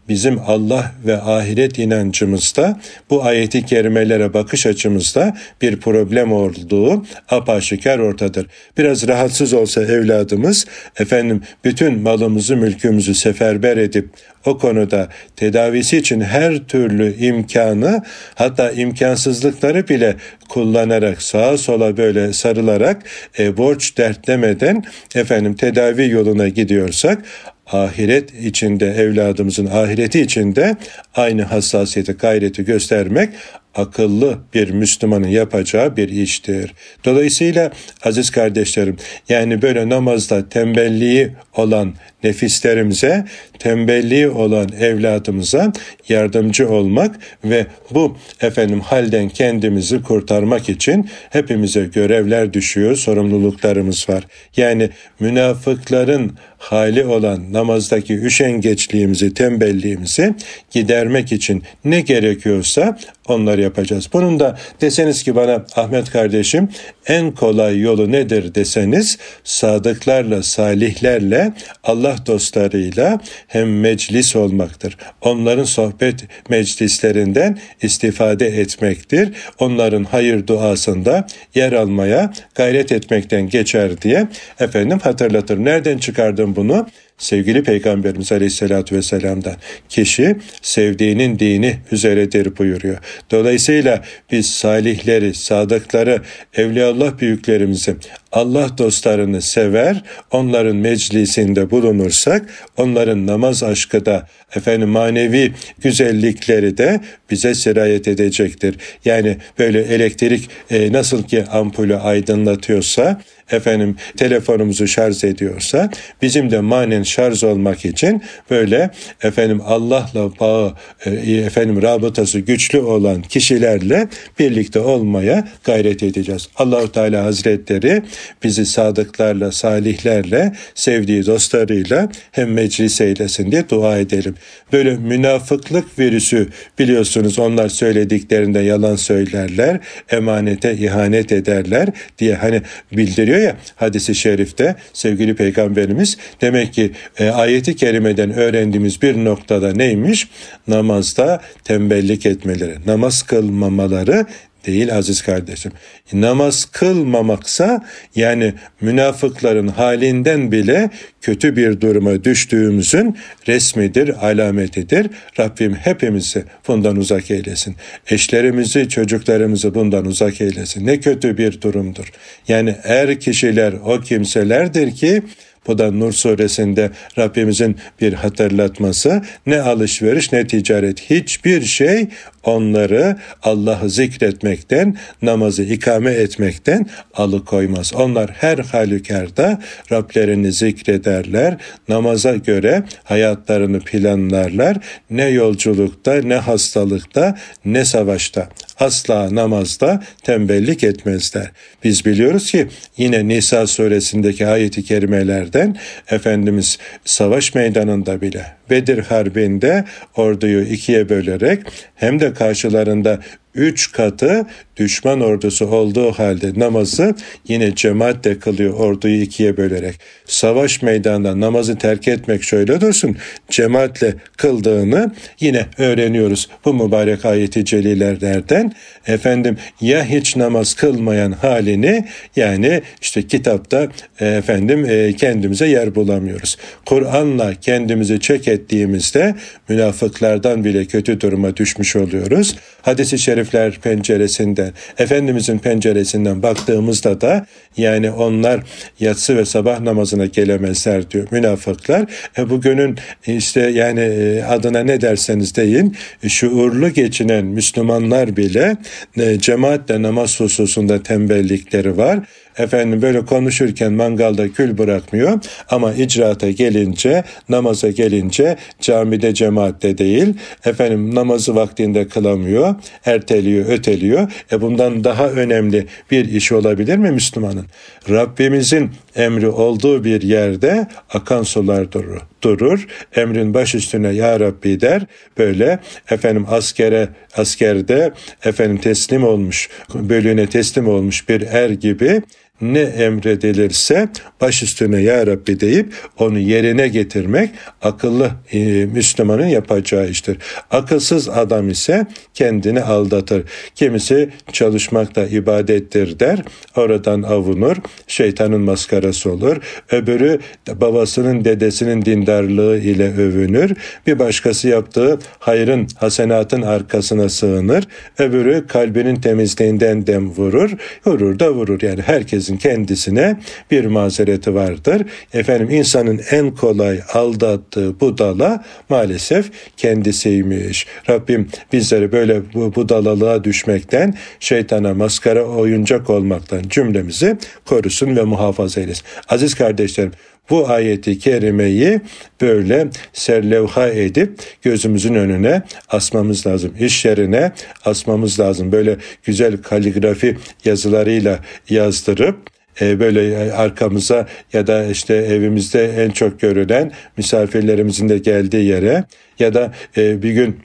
bizim 0.09 0.39
Allah 0.47 0.91
ve 1.05 1.21
ahiret 1.21 1.79
inancımızda 1.79 2.79
bu 3.09 3.23
ayeti 3.23 3.65
kerimelere 3.65 4.33
bakış 4.33 4.65
açımızda 4.65 5.37
bir 5.61 5.79
problem 5.79 6.31
olduğu 6.31 7.05
apaşikar 7.29 7.99
ortadır. 7.99 8.47
Biraz 8.77 9.07
rahatsız 9.07 9.53
olsa 9.53 9.81
evladımız 9.81 10.65
efendim 10.99 11.41
bütün 11.65 12.01
malımızı 12.01 12.55
mülkümüzü 12.57 13.15
seferber 13.15 13.77
edip 13.77 14.09
o 14.45 14.57
konuda 14.57 15.09
tedavisi 15.35 15.97
için 15.97 16.21
her 16.21 16.57
türlü 16.57 17.15
imkanı 17.15 18.03
hatta 18.35 18.71
imkansızlıkları 18.71 19.87
bile 19.87 20.15
kullanarak 20.49 21.21
sağa 21.21 21.57
sola 21.57 21.97
böyle 21.97 22.33
sarılarak 22.33 23.01
e, 23.39 23.57
borç 23.57 23.97
dertlemeden 23.97 24.83
efendim 25.15 25.53
tedavi 25.53 26.09
yoluna 26.09 26.47
gidiyorsak 26.47 27.23
ahiret 27.67 28.33
içinde 28.43 28.87
evladımızın 28.91 29.65
ahireti 29.65 30.21
içinde 30.21 30.75
aynı 31.15 31.43
hassasiyeti 31.43 32.11
gayreti 32.11 32.65
göstermek 32.65 33.29
akıllı 33.75 34.37
bir 34.53 34.69
Müslümanın 34.69 35.27
yapacağı 35.27 35.97
bir 35.97 36.09
iştir. 36.09 36.73
Dolayısıyla 37.05 37.71
aziz 38.03 38.29
kardeşlerim 38.29 38.97
yani 39.29 39.61
böyle 39.61 39.89
namazda 39.89 40.49
tembelliği 40.49 41.31
olan 41.55 41.93
nefislerimize, 42.23 43.25
tembelliği 43.59 44.29
olan 44.29 44.69
evladımıza 44.79 45.73
yardımcı 46.09 46.69
olmak 46.69 47.15
ve 47.43 47.65
bu 47.91 48.17
efendim 48.41 48.79
halden 48.79 49.29
kendimizi 49.29 50.01
kurtarmak 50.01 50.69
için 50.69 51.09
hepimize 51.29 51.85
görevler 51.85 52.53
düşüyor, 52.53 52.95
sorumluluklarımız 52.95 54.09
var. 54.09 54.23
Yani 54.57 54.89
münafıkların 55.19 56.37
hali 56.57 57.05
olan 57.05 57.53
namazdaki 57.53 58.13
üşengeçliğimizi, 58.19 59.33
tembelliğimizi 59.33 60.33
gidermek 60.71 61.31
için 61.31 61.63
ne 61.85 62.01
gerekiyorsa 62.01 62.97
onları 63.29 63.61
yapacağız. 63.61 64.09
Bunun 64.13 64.39
da 64.39 64.57
deseniz 64.81 65.23
ki 65.23 65.35
bana 65.35 65.65
Ahmet 65.75 66.09
kardeşim 66.09 66.69
en 67.07 67.31
kolay 67.31 67.79
yolu 67.79 68.11
nedir 68.11 68.55
deseniz 68.55 69.17
sadıklarla, 69.43 70.43
salihlerle, 70.43 71.53
Allah 71.83 72.15
dostlarıyla 72.27 73.19
hem 73.47 73.79
meclis 73.79 74.35
olmaktır. 74.35 74.97
Onların 75.21 75.63
sohbet 75.63 76.15
meclislerinden 76.49 77.59
istifade 77.81 78.47
etmektir. 78.47 79.33
Onların 79.59 80.03
hayır 80.03 80.47
duasında 80.47 81.27
yer 81.55 81.71
almaya 81.71 82.33
gayret 82.55 82.91
etmekten 82.91 83.49
geçer 83.49 84.01
diye 84.01 84.27
efendim 84.59 84.99
hatırlatır. 84.99 85.57
Nereden 85.57 85.97
çıkardım 85.97 86.55
bunu? 86.55 86.87
Sevgili 87.19 87.63
Peygamberimiz 87.63 88.31
Aleyhisselatü 88.31 88.95
Vesselam'dan. 88.95 89.55
Kişi 89.89 90.35
sevdiğinin 90.61 91.39
dini 91.39 91.75
üzeredir 91.91 92.57
buyuruyor. 92.57 92.97
Dolayısıyla 93.31 94.03
biz 94.31 94.51
salihleri, 94.51 95.33
sadıkları, 95.33 96.21
evliyaullah 96.53 97.19
büyüklerimizi, 97.19 97.95
Allah 98.31 98.77
dostlarını 98.77 99.41
sever, 99.41 100.03
onların 100.31 100.75
meclisinde 100.75 101.71
bulunursak, 101.71 102.45
onların 102.77 103.27
namaz 103.27 103.63
aşkı 103.63 104.05
da, 104.05 104.27
efendim 104.55 104.89
manevi 104.89 105.53
güzellikleri 105.81 106.77
de 106.77 106.99
bize 107.31 107.55
sirayet 107.55 108.07
edecektir. 108.07 108.75
Yani 109.05 109.37
böyle 109.59 109.81
elektrik 109.81 110.49
e, 110.71 110.91
nasıl 110.91 111.23
ki 111.23 111.43
ampulü 111.43 111.95
aydınlatıyorsa, 111.95 113.21
efendim 113.51 113.95
telefonumuzu 114.17 114.87
şarj 114.87 115.23
ediyorsa 115.23 115.89
bizim 116.21 116.51
de 116.51 116.59
manen 116.59 117.03
şarj 117.03 117.43
olmak 117.43 117.85
için 117.85 118.21
böyle 118.49 118.89
efendim 119.23 119.61
Allah'la 119.65 120.39
bağı 120.39 120.73
e, 121.05 121.09
efendim 121.37 121.81
rabıtası 121.81 122.39
güçlü 122.39 122.79
olan 122.79 123.21
kişilerle 123.21 124.07
birlikte 124.39 124.79
olmaya 124.79 125.47
gayret 125.63 126.03
edeceğiz. 126.03 126.49
Allahu 126.55 126.91
Teala 126.91 127.23
Hazretleri 127.23 128.01
bizi 128.43 128.65
sadıklarla, 128.65 129.51
salihlerle, 129.51 130.53
sevdiği 130.75 131.25
dostlarıyla 131.25 132.09
hem 132.31 132.53
meclis 132.53 133.01
eylesin 133.01 133.51
diye 133.51 133.69
dua 133.69 133.97
edelim. 133.97 134.35
Böyle 134.73 134.97
münafıklık 134.97 135.99
virüsü 135.99 136.47
biliyorsunuz 136.79 137.39
onlar 137.39 137.69
söylediklerinde 137.69 138.59
yalan 138.59 138.95
söylerler, 138.95 139.79
emanete 140.11 140.73
ihanet 140.73 141.31
ederler 141.31 141.89
diye 142.19 142.35
hani 142.35 142.61
bildiriyor 142.91 143.38
ya 143.39 143.55
hadisi 143.75 144.15
şerifte 144.15 144.75
sevgili 144.93 145.35
peygamberimiz 145.35 146.17
demek 146.41 146.73
ki 146.73 146.91
e, 147.19 147.29
ayeti 147.29 147.75
kerimeden 147.75 148.31
öğrendiğimiz 148.33 149.01
bir 149.01 149.25
noktada 149.25 149.73
neymiş? 149.73 150.27
Namazda 150.67 151.41
tembellik 151.63 152.25
etmeleri, 152.25 152.75
namaz 152.85 153.21
kılmamaları 153.21 154.25
değil 154.65 154.95
aziz 154.95 155.21
kardeşim. 155.21 155.71
Namaz 156.13 156.65
kılmamaksa 156.65 157.85
yani 158.15 158.53
münafıkların 158.81 159.67
halinden 159.67 160.51
bile 160.51 160.89
kötü 161.21 161.55
bir 161.55 161.81
duruma 161.81 162.23
düştüğümüzün 162.23 163.17
resmidir, 163.47 164.29
alametidir. 164.29 165.07
Rabbim 165.39 165.73
hepimizi 165.73 166.43
bundan 166.67 166.95
uzak 166.95 167.31
eylesin. 167.31 167.75
Eşlerimizi, 168.09 168.89
çocuklarımızı 168.89 169.75
bundan 169.75 170.05
uzak 170.05 170.41
eylesin. 170.41 170.87
Ne 170.87 170.99
kötü 170.99 171.37
bir 171.37 171.61
durumdur. 171.61 172.11
Yani 172.47 172.75
er 172.83 173.19
kişiler 173.19 173.73
o 173.85 174.01
kimselerdir 174.01 174.95
ki 174.95 175.21
bu 175.69 175.77
da 175.77 175.91
Nur 175.91 176.11
suresinde 176.11 176.91
Rabbimizin 177.17 177.77
bir 178.01 178.13
hatırlatması. 178.13 179.21
Ne 179.45 179.61
alışveriş 179.61 180.31
ne 180.31 180.47
ticaret 180.47 181.01
hiçbir 181.01 181.61
şey 181.61 182.07
onları 182.43 183.17
Allah'ı 183.43 183.89
zikretmekten, 183.89 184.97
namazı 185.21 185.63
ikame 185.63 186.11
etmekten 186.11 186.85
alıkoymaz. 187.13 187.93
Onlar 187.93 188.29
her 188.29 188.57
halükarda 188.57 189.59
Rablerini 189.91 190.51
zikrederler, 190.51 191.57
namaza 191.87 192.35
göre 192.35 192.83
hayatlarını 193.03 193.79
planlarlar. 193.79 194.77
Ne 195.09 195.25
yolculukta, 195.25 196.13
ne 196.13 196.35
hastalıkta, 196.35 197.37
ne 197.65 197.85
savaşta. 197.85 198.49
Asla 198.79 199.35
namazda 199.35 200.03
tembellik 200.23 200.83
etmezler. 200.83 201.51
Biz 201.83 202.05
biliyoruz 202.05 202.51
ki 202.51 202.67
yine 202.97 203.27
Nisa 203.27 203.67
suresindeki 203.67 204.47
ayeti 204.47 204.83
kerimelerden 204.83 205.77
Efendimiz 206.11 206.77
savaş 207.05 207.55
meydanında 207.55 208.21
bile 208.21 208.45
Bedir 208.69 208.97
Harbi'nde 208.97 209.85
orduyu 210.15 210.63
ikiye 210.63 211.09
bölerek 211.09 211.59
hem 211.95 212.19
de 212.19 212.33
karşılarında 212.33 213.19
üç 213.55 213.91
katı 213.91 214.45
düşman 214.77 215.21
ordusu 215.21 215.67
olduğu 215.67 216.11
halde 216.11 216.59
namazı 216.59 217.15
yine 217.47 217.75
cemaatle 217.75 218.39
kılıyor 218.39 218.73
orduyu 218.73 219.21
ikiye 219.21 219.57
bölerek. 219.57 219.95
Savaş 220.25 220.81
meydanında 220.81 221.39
namazı 221.39 221.77
terk 221.77 222.07
etmek 222.07 222.43
şöyle 222.43 222.81
dursun 222.81 223.17
cemaatle 223.49 224.15
kıldığını 224.37 225.11
yine 225.39 225.65
öğreniyoruz 225.77 226.49
bu 226.65 226.73
mübarek 226.73 227.25
ayeti 227.25 227.65
celilerden. 227.65 228.73
Efendim 229.07 229.57
ya 229.81 230.05
hiç 230.05 230.35
namaz 230.35 230.73
kılmayan 230.73 231.31
halini 231.31 232.05
yani 232.35 232.81
işte 233.01 233.27
kitapta 233.27 233.87
efendim 234.19 234.85
e, 234.89 235.13
kendimize 235.13 235.67
yer 235.67 235.95
bulamıyoruz. 235.95 236.57
Kur'an'la 236.85 237.53
kendimizi 237.55 238.19
çek 238.19 238.47
ettiğimizde 238.47 239.35
münafıklardan 239.69 240.63
bile 240.63 240.85
kötü 240.85 241.21
duruma 241.21 241.57
düşmüş 241.57 241.95
oluyoruz. 241.95 242.55
Hadis-i 242.81 243.17
şerifler 243.39 243.79
penceresinden, 243.79 244.73
Efendimizin 244.97 245.57
penceresinden 245.57 246.43
baktığımızda 246.43 247.21
da 247.21 247.45
yani 247.77 248.11
onlar 248.11 248.63
yatsı 248.99 249.37
ve 249.37 249.45
sabah 249.45 249.79
namazına 249.79 250.25
gelemezler 250.25 251.11
diyor 251.11 251.27
münafıklar. 251.31 252.05
E 252.37 252.49
bugünün 252.49 252.97
işte 253.27 253.61
yani 253.61 253.99
e, 253.99 254.43
adına 254.43 254.79
ne 254.79 255.01
derseniz 255.01 255.55
deyin 255.55 255.95
şuurlu 256.27 256.89
geçinen 256.89 257.45
Müslümanlar 257.45 258.37
bile 258.37 258.77
e, 259.17 259.39
cemaatle 259.39 260.01
namaz 260.01 260.39
hususunda 260.39 261.03
tembellikleri 261.03 261.97
var 261.97 262.19
efendim 262.59 263.01
böyle 263.01 263.25
konuşurken 263.25 263.93
mangalda 263.93 264.51
kül 264.51 264.77
bırakmıyor 264.77 265.39
ama 265.69 265.93
icraata 265.93 266.49
gelince 266.49 267.23
namaza 267.49 267.89
gelince 267.89 268.57
camide 268.81 269.33
cemaatte 269.33 269.97
değil 269.97 270.33
efendim 270.65 271.15
namazı 271.15 271.55
vaktinde 271.55 272.07
kılamıyor 272.07 272.75
erteliyor 273.05 273.65
öteliyor 273.69 274.31
e 274.51 274.61
bundan 274.61 275.03
daha 275.03 275.29
önemli 275.29 275.85
bir 276.11 276.25
iş 276.25 276.51
olabilir 276.51 276.97
mi 276.97 277.11
Müslümanın 277.11 277.65
Rabbimizin 278.09 278.91
emri 279.15 279.47
olduğu 279.47 280.03
bir 280.03 280.21
yerde 280.21 280.87
akan 281.13 281.43
sular 281.43 281.91
durur 281.91 282.21
durur. 282.41 282.87
Emrin 283.15 283.53
baş 283.53 283.75
üstüne 283.75 284.09
ya 284.09 284.39
Rabbi 284.39 284.81
der. 284.81 285.05
Böyle 285.37 285.79
efendim 286.09 286.45
askere 286.49 287.09
askerde 287.37 288.11
efendim 288.45 288.77
teslim 288.77 289.23
olmuş, 289.23 289.69
bölüğüne 289.93 290.47
teslim 290.47 290.87
olmuş 290.87 291.29
bir 291.29 291.41
er 291.41 291.69
gibi 291.69 292.21
ne 292.61 292.79
emredilirse 292.79 294.09
baş 294.41 294.63
üstüne 294.63 295.01
ya 295.01 295.27
Rabbi 295.27 295.59
deyip 295.59 295.93
onu 296.17 296.39
yerine 296.39 296.87
getirmek 296.87 297.49
akıllı 297.81 298.31
e, 298.53 298.85
Müslümanın 298.85 299.45
yapacağı 299.45 300.09
iştir. 300.09 300.37
Akılsız 300.71 301.29
adam 301.29 301.69
ise 301.69 302.07
kendini 302.33 302.81
aldatır. 302.81 303.43
Kimisi 303.75 304.29
çalışmakta 304.51 305.25
ibadettir 305.25 306.19
der. 306.19 306.39
Oradan 306.75 307.21
avunur. 307.21 307.77
Şeytanın 308.07 308.61
maskarası 308.61 309.31
olur. 309.31 309.57
Öbürü 309.91 310.39
babasının 310.67 311.45
dedesinin 311.45 312.01
dindarlığı 312.01 312.77
ile 312.77 313.13
övünür. 313.13 313.71
Bir 314.07 314.19
başkası 314.19 314.67
yaptığı 314.67 315.19
hayrın, 315.39 315.87
hasenatın 315.95 316.61
arkasına 316.61 317.29
sığınır. 317.29 317.87
Öbürü 318.17 318.67
kalbinin 318.67 319.15
temizliğinden 319.15 320.07
dem 320.07 320.29
vurur. 320.29 320.71
Vurur 321.05 321.39
da 321.39 321.53
vurur. 321.53 321.81
Yani 321.81 322.01
herkes 322.01 322.48
herkesin 322.49 322.57
kendisine 322.57 323.37
bir 323.71 323.85
mazereti 323.85 324.55
vardır. 324.55 325.03
Efendim 325.33 325.69
insanın 325.69 326.21
en 326.31 326.51
kolay 326.51 327.01
aldattığı 327.13 327.99
budala 327.99 328.63
maalesef 328.89 329.51
kendisiymiş. 329.77 330.87
Rabbim 331.09 331.47
bizleri 331.73 332.11
böyle 332.11 332.41
bu 332.53 332.75
budalalığa 332.75 333.43
düşmekten, 333.43 334.13
şeytana 334.39 334.93
maskara 334.93 335.43
oyuncak 335.43 336.09
olmaktan 336.09 336.61
cümlemizi 336.69 337.37
korusun 337.65 338.15
ve 338.15 338.23
muhafaza 338.23 338.81
eylesin. 338.81 339.03
Aziz 339.29 339.55
kardeşlerim 339.55 340.11
bu 340.49 340.69
ayeti 340.69 341.19
kerimeyi 341.19 342.01
böyle 342.41 342.87
serlevha 343.13 343.87
edip 343.87 344.39
gözümüzün 344.61 345.15
önüne 345.15 345.61
asmamız 345.89 346.47
lazım. 346.47 346.73
İş 346.79 347.05
yerine 347.05 347.51
asmamız 347.85 348.39
lazım. 348.39 348.71
Böyle 348.71 348.97
güzel 349.23 349.57
kaligrafi 349.57 350.37
yazılarıyla 350.65 351.39
yazdırıp 351.69 352.37
e, 352.81 352.99
böyle 352.99 353.53
arkamıza 353.53 354.27
ya 354.53 354.67
da 354.67 354.85
işte 354.85 355.15
evimizde 355.15 356.03
en 356.03 356.09
çok 356.09 356.39
görülen 356.39 356.91
misafirlerimizin 357.17 358.09
de 358.09 358.17
geldiği 358.17 358.65
yere 358.65 359.03
ya 359.39 359.53
da 359.53 359.73
e, 359.97 360.23
bir 360.23 360.31
gün 360.31 360.59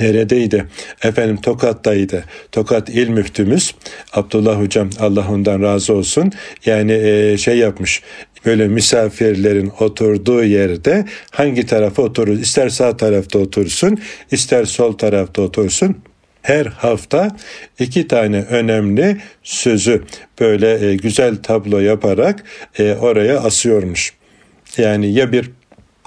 neredeydi? 0.00 0.64
Efendim 1.02 1.36
Tokat'taydı. 1.36 2.24
Tokat 2.52 2.88
il 2.88 3.08
müftümüz 3.08 3.74
Abdullah 4.12 4.60
hocam 4.60 4.90
Allah 5.00 5.26
ondan 5.30 5.62
razı 5.62 5.94
olsun. 5.94 6.32
Yani 6.66 6.92
e, 6.92 7.38
şey 7.38 7.58
yapmış 7.58 8.02
böyle 8.46 8.68
misafirlerin 8.68 9.72
oturduğu 9.80 10.44
yerde 10.44 11.04
hangi 11.30 11.66
tarafa 11.66 12.02
oturur? 12.02 12.38
İster 12.38 12.68
sağ 12.68 12.96
tarafta 12.96 13.38
otursun, 13.38 13.98
ister 14.30 14.64
sol 14.64 14.92
tarafta 14.92 15.42
otursun 15.42 15.96
her 16.42 16.66
hafta 16.66 17.36
iki 17.78 18.08
tane 18.08 18.42
önemli 18.42 19.16
sözü 19.42 20.04
böyle 20.40 20.86
e, 20.86 20.96
güzel 20.96 21.36
tablo 21.36 21.78
yaparak 21.78 22.44
e, 22.78 22.94
oraya 22.94 23.40
asıyormuş. 23.40 24.12
Yani 24.76 25.12
ya 25.12 25.32
bir 25.32 25.50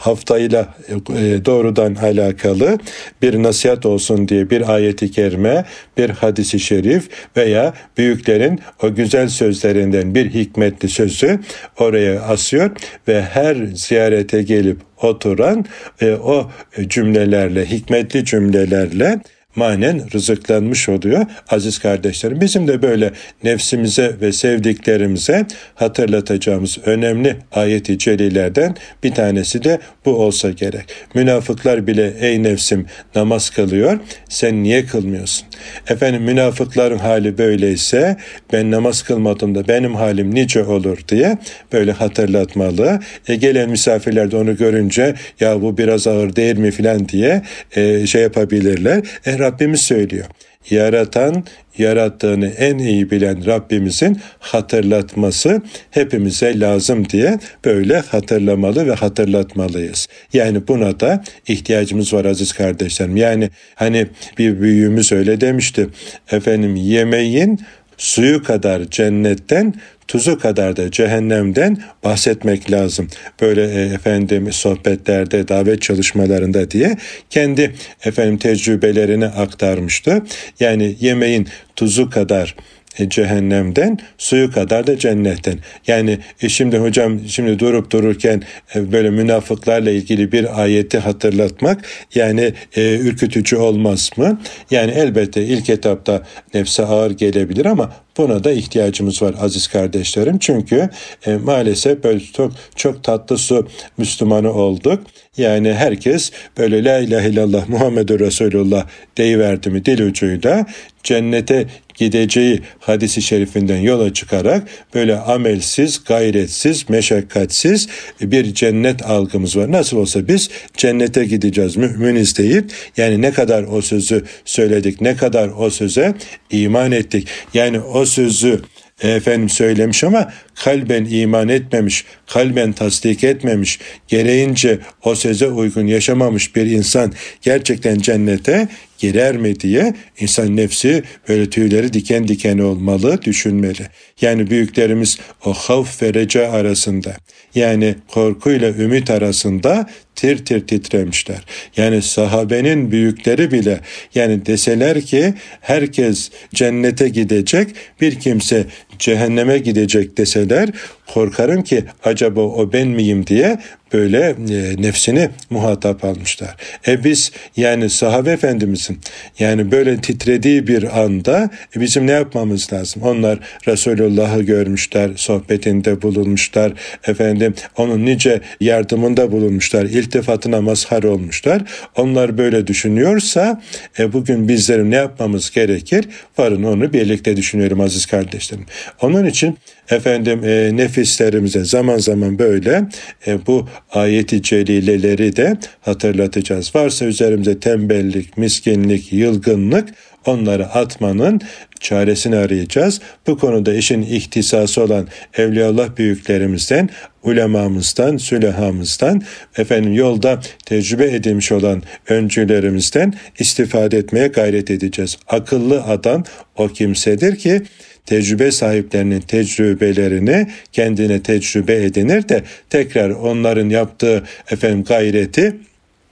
haftayla 0.01 0.73
e, 0.89 1.45
doğrudan 1.45 1.95
alakalı 1.95 2.77
bir 3.21 3.43
nasihat 3.43 3.85
olsun 3.85 4.27
diye 4.27 4.49
bir 4.49 4.73
ayeti 4.73 5.11
kerime, 5.11 5.65
bir 5.97 6.09
hadisi 6.09 6.59
şerif 6.59 7.09
veya 7.37 7.73
büyüklerin 7.97 8.59
o 8.83 8.95
güzel 8.95 9.29
sözlerinden 9.29 10.15
bir 10.15 10.33
hikmetli 10.33 10.89
sözü 10.89 11.39
oraya 11.79 12.21
asıyor 12.21 12.71
ve 13.07 13.21
her 13.21 13.55
ziyarete 13.73 14.41
gelip 14.41 14.77
oturan 15.01 15.65
e, 16.01 16.11
o 16.11 16.51
cümlelerle, 16.87 17.65
hikmetli 17.65 18.25
cümlelerle 18.25 19.19
manen 19.55 20.11
rızıklanmış 20.13 20.89
oluyor 20.89 21.25
aziz 21.49 21.79
kardeşlerim. 21.79 22.41
Bizim 22.41 22.67
de 22.67 22.81
böyle 22.81 23.11
nefsimize 23.43 24.15
ve 24.21 24.31
sevdiklerimize 24.31 25.45
hatırlatacağımız 25.75 26.77
önemli 26.85 27.35
ayeti 27.51 27.97
celilerden 27.97 28.75
bir 29.03 29.11
tanesi 29.11 29.63
de 29.63 29.79
bu 30.05 30.11
olsa 30.11 30.51
gerek. 30.51 30.85
Münafıklar 31.13 31.87
bile 31.87 32.13
ey 32.19 32.43
nefsim 32.43 32.85
namaz 33.15 33.49
kılıyor 33.49 33.99
sen 34.29 34.63
niye 34.63 34.85
kılmıyorsun? 34.85 35.47
Efendim 35.89 36.23
münafıkların 36.23 36.97
hali 36.97 37.37
böyleyse 37.37 38.17
ben 38.53 38.71
namaz 38.71 39.01
kılmadım 39.01 39.55
da 39.55 39.67
benim 39.67 39.95
halim 39.95 40.35
nice 40.35 40.63
olur 40.63 40.97
diye 41.09 41.37
böyle 41.73 41.91
hatırlatmalı. 41.91 42.99
E, 43.27 43.35
gelen 43.35 43.69
misafirler 43.69 44.31
de 44.31 44.37
onu 44.37 44.57
görünce 44.57 45.15
ya 45.39 45.61
bu 45.61 45.77
biraz 45.77 46.07
ağır 46.07 46.35
değil 46.35 46.57
mi 46.57 46.71
filan 46.71 47.09
diye 47.09 47.41
e, 47.75 48.07
şey 48.07 48.21
yapabilirler. 48.21 49.01
E, 49.25 49.40
Rabbimiz 49.41 49.81
söylüyor. 49.81 50.25
Yaratan, 50.69 51.43
yarattığını 51.77 52.47
en 52.47 52.77
iyi 52.77 53.11
bilen 53.11 53.45
Rabbimizin 53.45 54.21
hatırlatması 54.39 55.61
hepimize 55.91 56.59
lazım 56.59 57.09
diye 57.09 57.39
böyle 57.65 57.99
hatırlamalı 57.99 58.87
ve 58.87 58.93
hatırlatmalıyız. 58.93 60.07
Yani 60.33 60.67
buna 60.67 60.99
da 60.99 61.23
ihtiyacımız 61.47 62.13
var 62.13 62.25
aziz 62.25 62.53
kardeşlerim. 62.53 63.17
Yani 63.17 63.49
hani 63.75 64.07
bir 64.37 64.61
büyüğümüz 64.61 65.11
öyle 65.11 65.41
demişti. 65.41 65.87
Efendim 66.31 66.75
yemeğin 66.75 67.59
suyu 67.97 68.43
kadar 68.43 68.83
cennetten 68.89 69.73
tuzu 70.11 70.39
kadar 70.39 70.77
da 70.77 70.91
cehennemden 70.91 71.77
bahsetmek 72.03 72.71
lazım. 72.71 73.07
Böyle 73.41 73.63
e, 73.63 73.93
efendim 73.93 74.53
sohbetlerde, 74.53 75.47
davet 75.47 75.81
çalışmalarında 75.81 76.71
diye 76.71 76.97
kendi 77.29 77.75
efendim 78.05 78.37
tecrübelerini 78.37 79.25
aktarmıştı. 79.25 80.21
Yani 80.59 80.95
yemeğin 80.99 81.47
tuzu 81.75 82.09
kadar 82.09 82.55
e, 82.99 83.09
cehennemden 83.09 83.97
suyu 84.17 84.51
kadar 84.51 84.87
da 84.87 84.97
cennetten. 84.97 85.59
Yani 85.87 86.17
e, 86.41 86.49
şimdi 86.49 86.77
hocam 86.77 87.19
şimdi 87.27 87.59
durup 87.59 87.91
dururken 87.91 88.43
e, 88.75 88.91
böyle 88.91 89.09
münafıklarla 89.09 89.91
ilgili 89.91 90.31
bir 90.31 90.61
ayeti 90.61 90.99
hatırlatmak 90.99 91.85
yani 92.15 92.53
e, 92.75 92.97
ürkütücü 92.97 93.55
olmaz 93.55 94.09
mı? 94.17 94.41
Yani 94.71 94.91
elbette 94.91 95.43
ilk 95.43 95.69
etapta 95.69 96.23
nefse 96.53 96.83
ağır 96.85 97.11
gelebilir 97.11 97.65
ama 97.65 97.93
Buna 98.21 98.43
da 98.43 98.51
ihtiyacımız 98.51 99.21
var 99.21 99.35
aziz 99.41 99.67
kardeşlerim. 99.67 100.39
Çünkü 100.39 100.89
e, 101.25 101.35
maalesef 101.35 102.03
böyle 102.03 102.19
çok 102.19 102.51
çok 102.75 103.03
tatlı 103.03 103.37
su 103.37 103.67
Müslümanı 103.97 104.53
olduk. 104.53 104.99
Yani 105.37 105.73
herkes 105.73 106.31
böyle 106.57 106.83
la 106.83 106.99
ilahe 106.99 107.29
illallah 107.29 107.69
Muhammedur 107.69 108.19
Resulullah 108.19 108.87
deyiverdi 109.17 109.69
mi 109.69 109.85
dil 109.85 110.01
ucuyla 110.01 110.65
cennete 111.03 111.67
gideceği 111.95 112.61
hadisi 112.79 113.21
şerifinden 113.21 113.77
yola 113.77 114.13
çıkarak 114.13 114.67
böyle 114.93 115.17
amelsiz, 115.17 116.03
gayretsiz, 116.03 116.89
meşakkatsiz 116.89 117.87
bir 118.21 118.53
cennet 118.53 119.05
algımız 119.05 119.57
var. 119.57 119.71
Nasıl 119.71 119.97
olsa 119.97 120.27
biz 120.27 120.49
cennete 120.77 121.25
gideceğiz 121.25 121.77
müminiz 121.77 122.37
deyip 122.37 122.71
yani 122.97 123.21
ne 123.21 123.31
kadar 123.31 123.63
o 123.63 123.81
sözü 123.81 124.23
söyledik, 124.45 125.01
ne 125.01 125.15
kadar 125.15 125.49
o 125.57 125.69
söze 125.69 126.13
iman 126.49 126.91
ettik. 126.91 127.27
Yani 127.53 127.79
o 127.79 128.05
sözü 128.05 128.61
efendim 129.01 129.49
söylemiş 129.49 130.03
ama 130.03 130.33
kalben 130.55 131.05
iman 131.05 131.49
etmemiş, 131.49 132.05
kalben 132.27 132.71
tasdik 132.73 133.23
etmemiş, 133.23 133.79
gereğince 134.07 134.79
o 135.03 135.15
söze 135.15 135.47
uygun 135.47 135.87
yaşamamış 135.87 136.55
bir 136.55 136.65
insan 136.65 137.13
gerçekten 137.41 137.99
cennete 137.99 138.67
girer 138.97 139.37
mi 139.37 139.59
diye 139.59 139.93
insan 140.21 140.55
nefsi 140.55 141.03
böyle 141.29 141.49
tüyleri 141.49 141.93
diken 141.93 142.27
diken 142.27 142.57
olmalı, 142.57 143.21
düşünmeli. 143.21 143.87
Yani 144.21 144.49
büyüklerimiz 144.49 145.19
o 145.45 145.53
havf 145.53 146.01
ve 146.03 146.13
reca 146.13 146.51
arasında 146.51 147.15
yani 147.55 147.95
korkuyla 148.07 148.69
ümit 148.69 149.09
arasında 149.09 149.87
tir 150.15 150.45
tir 150.45 150.67
titremişler. 150.67 151.45
Yani 151.77 152.01
sahabenin 152.01 152.91
büyükleri 152.91 153.51
bile 153.51 153.79
yani 154.15 154.45
deseler 154.45 155.01
ki 155.01 155.33
herkes 155.61 156.31
cennete 156.53 157.09
gidecek 157.09 157.69
bir 158.01 158.19
kimse 158.19 158.65
cehenneme 158.99 159.57
gidecek 159.57 160.17
deseler 160.17 160.69
korkarım 161.07 161.63
ki 161.63 161.83
acaba 162.03 162.41
o 162.41 162.73
ben 162.73 162.87
miyim 162.87 163.27
diye 163.27 163.59
böyle 163.93 164.35
e, 164.49 164.81
nefsini 164.81 165.29
muhatap 165.49 166.05
almışlar. 166.05 166.55
E 166.87 167.03
biz 167.03 167.31
yani 167.57 167.89
sahabe 167.89 168.31
efendimizin 168.31 168.99
yani 169.39 169.71
böyle 169.71 170.01
titrediği 170.11 170.67
bir 170.67 171.01
anda 171.01 171.49
e, 171.75 171.81
bizim 171.81 172.07
ne 172.07 172.11
yapmamız 172.11 172.73
lazım? 172.73 173.01
Onlar 173.01 173.39
Resulullah'ı 173.67 174.41
görmüşler, 174.41 175.11
sohbetinde 175.15 176.01
bulunmuşlar, 176.01 176.73
efendim 177.07 177.53
onun 177.77 178.05
nice 178.05 178.41
yardımında 178.59 179.31
bulunmuşlar, 179.31 179.83
iltifatına 179.85 180.61
mazhar 180.61 181.03
olmuşlar. 181.03 181.61
Onlar 181.97 182.37
böyle 182.37 182.67
düşünüyorsa 182.67 183.61
e, 183.99 184.13
bugün 184.13 184.47
bizlerin 184.47 184.91
ne 184.91 184.95
yapmamız 184.95 185.51
gerekir? 185.51 186.05
Varın 186.37 186.63
onu 186.63 186.93
birlikte 186.93 187.37
düşünüyorum 187.37 187.81
aziz 187.81 188.05
kardeşlerim. 188.05 188.65
Onun 189.01 189.25
için 189.25 189.57
efendim 189.91 190.41
e, 190.43 190.77
nefislerimize 190.77 191.65
zaman 191.65 191.97
zaman 191.97 192.39
böyle 192.39 192.83
e, 193.27 193.45
bu 193.47 193.69
ayeti 193.91 194.41
celileleri 194.41 195.35
de 195.35 195.57
hatırlatacağız. 195.81 196.75
Varsa 196.75 197.05
üzerimize 197.05 197.59
tembellik, 197.59 198.37
miskinlik, 198.37 199.13
yılgınlık 199.13 199.89
onları 200.25 200.65
atmanın 200.65 201.41
çaresini 201.79 202.35
arayacağız. 202.35 203.01
Bu 203.27 203.37
konuda 203.37 203.73
işin 203.73 204.01
ihtisası 204.01 204.83
olan 204.83 205.07
Evliyaullah 205.37 205.97
büyüklerimizden, 205.97 206.89
ulemamızdan, 207.23 208.17
sülehamızdan, 208.17 209.21
efendim 209.57 209.93
yolda 209.93 210.39
tecrübe 210.65 211.05
edilmiş 211.05 211.51
olan 211.51 211.83
öncülerimizden 212.09 213.13
istifade 213.39 213.97
etmeye 213.97 214.27
gayret 214.27 214.71
edeceğiz. 214.71 215.17
Akıllı 215.27 215.83
adam 215.83 216.23
o 216.57 216.67
kimsedir 216.67 217.35
ki 217.35 217.61
tecrübe 218.05 218.51
sahiplerinin 218.51 219.21
tecrübelerini 219.21 220.47
kendine 220.71 221.23
tecrübe 221.23 221.83
edinir 221.83 222.29
de 222.29 222.43
tekrar 222.69 223.09
onların 223.09 223.69
yaptığı 223.69 224.23
efendim 224.51 224.83
gayreti 224.83 225.55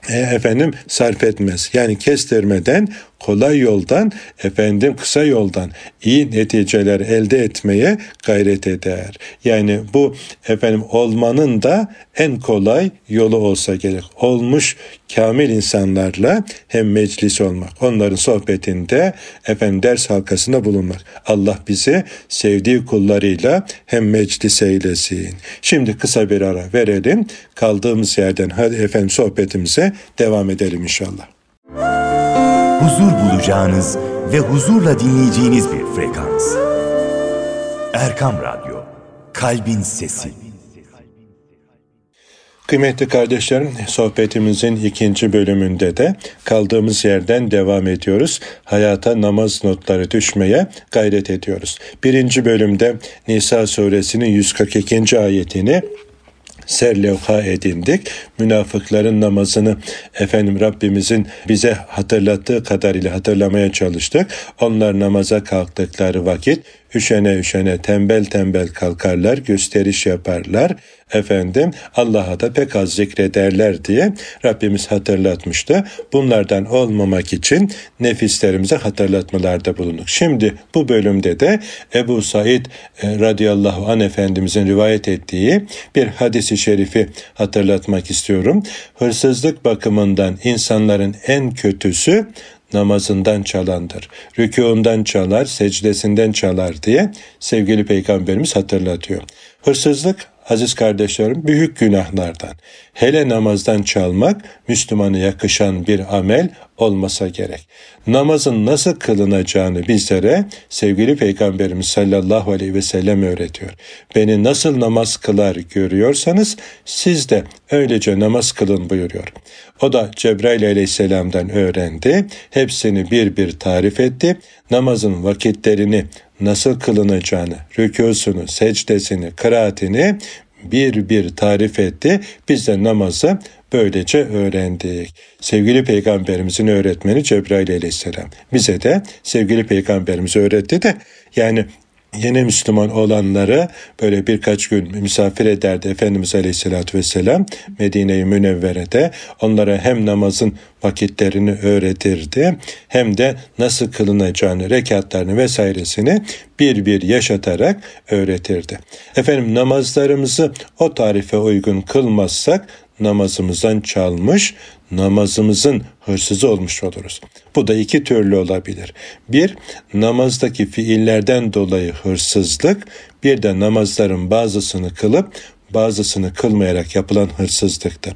e, 0.08 0.18
efendim 0.18 0.70
sarf 0.88 1.24
etmez. 1.24 1.70
Yani 1.72 1.98
kestirmeden 1.98 2.88
kolay 3.20 3.58
yoldan 3.58 4.12
efendim 4.44 4.96
kısa 4.96 5.24
yoldan 5.24 5.70
iyi 6.02 6.30
neticeler 6.30 7.00
elde 7.00 7.38
etmeye 7.38 7.98
gayret 8.26 8.66
eder. 8.66 9.16
Yani 9.44 9.80
bu 9.94 10.14
efendim 10.48 10.84
olmanın 10.90 11.62
da 11.62 11.94
en 12.16 12.40
kolay 12.40 12.90
yolu 13.08 13.36
olsa 13.36 13.74
gerek. 13.74 14.04
Olmuş 14.20 14.76
kamil 15.14 15.50
insanlarla 15.50 16.44
hem 16.68 16.92
meclis 16.92 17.40
olmak, 17.40 17.82
onların 17.82 18.16
sohbetinde 18.16 19.12
efendim 19.46 19.82
ders 19.82 20.10
halkasında 20.10 20.64
bulunmak. 20.64 21.04
Allah 21.26 21.58
bizi 21.68 22.04
sevdiği 22.28 22.84
kullarıyla 22.86 23.66
hem 23.86 24.10
meclis 24.10 24.62
eylesin. 24.62 25.34
Şimdi 25.62 25.98
kısa 25.98 26.30
bir 26.30 26.40
ara 26.40 26.64
verelim. 26.74 27.26
Kaldığımız 27.54 28.18
yerden 28.18 28.48
hadi 28.48 28.74
efendim 28.74 29.10
sohbetimize 29.10 29.92
devam 30.18 30.50
edelim 30.50 30.82
inşallah 30.82 31.26
huzur 32.80 33.12
bulacağınız 33.12 33.98
ve 34.32 34.38
huzurla 34.38 34.98
dinleyeceğiniz 34.98 35.72
bir 35.72 35.84
frekans. 35.96 36.56
Erkam 37.92 38.34
Radyo, 38.42 38.76
Kalbin 39.32 39.82
Sesi 39.82 40.30
Kıymetli 42.66 43.08
kardeşlerim, 43.08 43.70
sohbetimizin 43.86 44.76
ikinci 44.76 45.32
bölümünde 45.32 45.96
de 45.96 46.14
kaldığımız 46.44 47.04
yerden 47.04 47.50
devam 47.50 47.86
ediyoruz. 47.86 48.40
Hayata 48.64 49.20
namaz 49.20 49.64
notları 49.64 50.10
düşmeye 50.10 50.66
gayret 50.90 51.30
ediyoruz. 51.30 51.78
Birinci 52.04 52.44
bölümde 52.44 52.96
Nisa 53.28 53.66
suresinin 53.66 54.28
142. 54.28 55.18
ayetini 55.18 55.82
serlevha 56.70 57.42
edindik. 57.42 58.10
Münafıkların 58.38 59.20
namazını 59.20 59.76
efendim 60.14 60.60
Rabbimizin 60.60 61.26
bize 61.48 61.72
hatırlattığı 61.72 62.64
kadarıyla 62.64 63.12
hatırlamaya 63.12 63.72
çalıştık. 63.72 64.26
Onlar 64.60 65.00
namaza 65.00 65.44
kalktıkları 65.44 66.26
vakit 66.26 66.62
üşene 66.94 67.34
üşene 67.38 67.78
tembel 67.78 68.24
tembel 68.24 68.68
kalkarlar, 68.68 69.38
gösteriş 69.38 70.06
yaparlar. 70.06 70.76
Efendim 71.12 71.70
Allah'a 71.94 72.40
da 72.40 72.52
pek 72.52 72.76
az 72.76 72.92
zikrederler 72.92 73.84
diye 73.84 74.12
Rabbimiz 74.44 74.90
hatırlatmıştı. 74.90 75.84
Bunlardan 76.12 76.64
olmamak 76.64 77.32
için 77.32 77.72
nefislerimize 78.00 78.76
hatırlatmalarda 78.76 79.76
bulunduk. 79.76 80.08
Şimdi 80.08 80.54
bu 80.74 80.88
bölümde 80.88 81.40
de 81.40 81.60
Ebu 81.94 82.22
Said 82.22 82.66
e, 83.02 83.18
radıyallahu 83.18 83.86
an 83.86 84.00
Efendimizin 84.00 84.66
rivayet 84.66 85.08
ettiği 85.08 85.66
bir 85.96 86.06
hadisi 86.06 86.56
şerifi 86.58 87.06
hatırlatmak 87.34 88.10
istiyorum. 88.10 88.62
Hırsızlık 88.94 89.64
bakımından 89.64 90.38
insanların 90.44 91.16
en 91.26 91.50
kötüsü 91.50 92.26
namazından 92.72 93.42
çalandır. 93.42 94.08
Rükûundan 94.38 95.04
çalar, 95.04 95.44
secdesinden 95.44 96.32
çalar 96.32 96.82
diye 96.82 97.12
sevgili 97.40 97.86
peygamberimiz 97.86 98.56
hatırlatıyor. 98.56 99.22
Hırsızlık 99.62 100.26
aziz 100.50 100.74
kardeşlerim 100.74 101.46
büyük 101.46 101.78
günahlardan. 101.78 102.54
Hele 102.92 103.28
namazdan 103.28 103.82
çalmak 103.82 104.40
Müslümana 104.68 105.18
yakışan 105.18 105.86
bir 105.86 106.16
amel 106.18 106.48
olmasa 106.78 107.28
gerek. 107.28 107.68
Namazın 108.06 108.66
nasıl 108.66 108.94
kılınacağını 108.94 109.88
bizlere 109.88 110.44
sevgili 110.68 111.16
Peygamberimiz 111.16 111.86
sallallahu 111.86 112.52
aleyhi 112.52 112.74
ve 112.74 112.82
sellem 112.82 113.22
öğretiyor. 113.22 113.70
Beni 114.14 114.44
nasıl 114.44 114.80
namaz 114.80 115.16
kılar 115.16 115.56
görüyorsanız 115.56 116.56
siz 116.84 117.28
de 117.30 117.44
öylece 117.70 118.20
namaz 118.20 118.52
kılın 118.52 118.90
buyuruyor. 118.90 119.32
O 119.82 119.92
da 119.92 120.10
Cebrail 120.16 120.66
aleyhisselamdan 120.66 121.50
öğrendi. 121.50 122.26
Hepsini 122.50 123.10
bir 123.10 123.36
bir 123.36 123.58
tarif 123.58 124.00
etti. 124.00 124.36
Namazın 124.70 125.24
vakitlerini 125.24 126.04
nasıl 126.40 126.80
kılınacağını, 126.80 127.56
rükûsunu, 127.78 128.48
secdesini, 128.48 129.30
kıraatini 129.30 130.18
bir 130.64 131.08
bir 131.08 131.36
tarif 131.36 131.78
etti. 131.78 132.20
Biz 132.48 132.68
de 132.68 132.82
namazı 132.82 133.38
böylece 133.72 134.18
öğrendik. 134.18 135.14
Sevgili 135.40 135.84
peygamberimizin 135.84 136.66
öğretmeni 136.66 137.24
Cebrail 137.24 137.70
aleyhisselam. 137.70 138.30
Bize 138.52 138.82
de 138.82 139.02
sevgili 139.22 139.66
peygamberimiz 139.66 140.36
öğretti 140.36 140.82
de 140.82 140.94
yani 141.36 141.64
yeni 142.16 142.44
Müslüman 142.44 142.90
olanları 142.90 143.68
böyle 144.02 144.26
birkaç 144.26 144.68
gün 144.68 144.96
misafir 145.02 145.46
ederdi 145.46 145.88
Efendimiz 145.88 146.34
Aleyhisselatü 146.34 146.98
Vesselam 146.98 147.46
Medine-i 147.78 148.24
Münevvere'de 148.24 149.10
onlara 149.40 149.78
hem 149.78 150.06
namazın 150.06 150.54
vakitlerini 150.82 151.52
öğretirdi 151.52 152.56
hem 152.88 153.18
de 153.18 153.36
nasıl 153.58 153.92
kılınacağını, 153.92 154.70
rekatlarını 154.70 155.36
vesairesini 155.36 156.22
bir 156.60 156.86
bir 156.86 157.02
yaşatarak 157.02 157.80
öğretirdi. 158.10 158.78
Efendim 159.16 159.54
namazlarımızı 159.54 160.52
o 160.78 160.94
tarife 160.94 161.36
uygun 161.36 161.80
kılmazsak 161.80 162.68
namazımızdan 163.00 163.80
çalmış, 163.80 164.54
namazımızın 164.90 165.82
hırsızı 166.00 166.48
olmuş 166.48 166.82
oluruz. 166.82 167.20
Bu 167.56 167.66
da 167.66 167.74
iki 167.74 168.04
türlü 168.04 168.36
olabilir. 168.36 168.94
Bir, 169.28 169.56
namazdaki 169.94 170.66
fiillerden 170.66 171.52
dolayı 171.52 171.92
hırsızlık, 171.92 172.86
bir 173.24 173.42
de 173.42 173.60
namazların 173.60 174.30
bazısını 174.30 174.94
kılıp 174.94 175.32
bazısını 175.74 176.34
kılmayarak 176.34 176.94
yapılan 176.96 177.28
hırsızlıktır. 177.36 178.12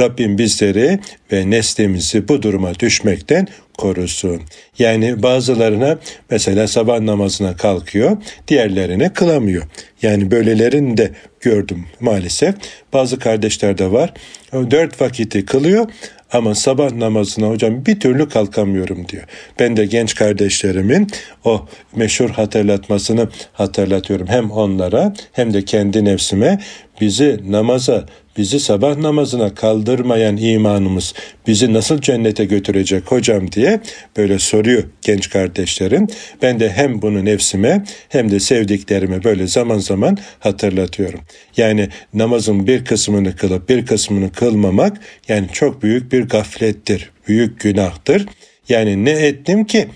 Rabbim 0.00 0.38
bizleri 0.38 1.00
ve 1.32 1.50
neslimizi 1.50 2.28
bu 2.28 2.42
duruma 2.42 2.74
düşmekten 2.74 3.48
korusun. 3.78 4.42
Yani 4.78 5.22
bazılarına 5.22 5.98
mesela 6.30 6.68
sabah 6.68 7.00
namazına 7.00 7.56
kalkıyor, 7.56 8.16
diğerlerine 8.48 9.12
kılamıyor. 9.12 9.64
Yani 10.02 10.30
böylelerini 10.30 10.96
de 10.96 11.10
gördüm 11.40 11.86
maalesef. 12.00 12.54
Bazı 12.92 13.18
kardeşler 13.18 13.78
de 13.78 13.92
var. 13.92 14.12
Dört 14.52 15.00
vakiti 15.00 15.44
kılıyor 15.44 15.86
ama 16.32 16.54
sabah 16.54 16.92
namazına 16.92 17.48
hocam 17.48 17.86
bir 17.86 18.00
türlü 18.00 18.28
kalkamıyorum 18.28 19.08
diyor. 19.08 19.24
Ben 19.58 19.76
de 19.76 19.86
genç 19.86 20.14
kardeşlerimin 20.14 21.08
o 21.44 21.66
meşhur 21.96 22.30
hatırlatmasını 22.30 23.28
hatırlatıyorum. 23.52 24.26
Hem 24.26 24.50
onlara 24.50 25.14
hem 25.32 25.54
de 25.54 25.64
kendi 25.64 26.04
nefsime 26.04 26.60
bizi 27.00 27.40
namaza, 27.46 28.06
bizi 28.36 28.60
sabah 28.60 28.96
namazına 28.96 29.54
kaldırmayan 29.54 30.36
imanımız 30.36 31.14
bizi 31.46 31.72
nasıl 31.72 32.00
cennete 32.00 32.44
götürecek 32.44 33.04
hocam 33.06 33.52
diye 33.52 33.80
böyle 34.16 34.38
soruyor 34.38 34.84
genç 35.02 35.30
kardeşlerim. 35.30 36.06
Ben 36.42 36.60
de 36.60 36.70
hem 36.70 37.02
bunu 37.02 37.24
nefsime 37.24 37.84
hem 38.08 38.30
de 38.30 38.40
sevdiklerime 38.40 39.24
böyle 39.24 39.46
zaman 39.46 39.78
zaman 39.78 40.18
hatırlatıyorum. 40.38 41.20
Yani 41.56 41.88
namazın 42.14 42.66
bir 42.66 42.84
kısmını 42.84 43.36
kılıp 43.36 43.68
bir 43.68 43.86
kısmını 43.86 44.32
kılmamak 44.32 45.00
yani 45.28 45.46
çok 45.52 45.82
büyük 45.82 46.12
bir 46.12 46.22
gaflettir, 46.22 47.10
büyük 47.28 47.60
günahtır. 47.60 48.26
Yani 48.68 49.04
ne 49.04 49.10
ettim 49.10 49.64
ki 49.64 49.88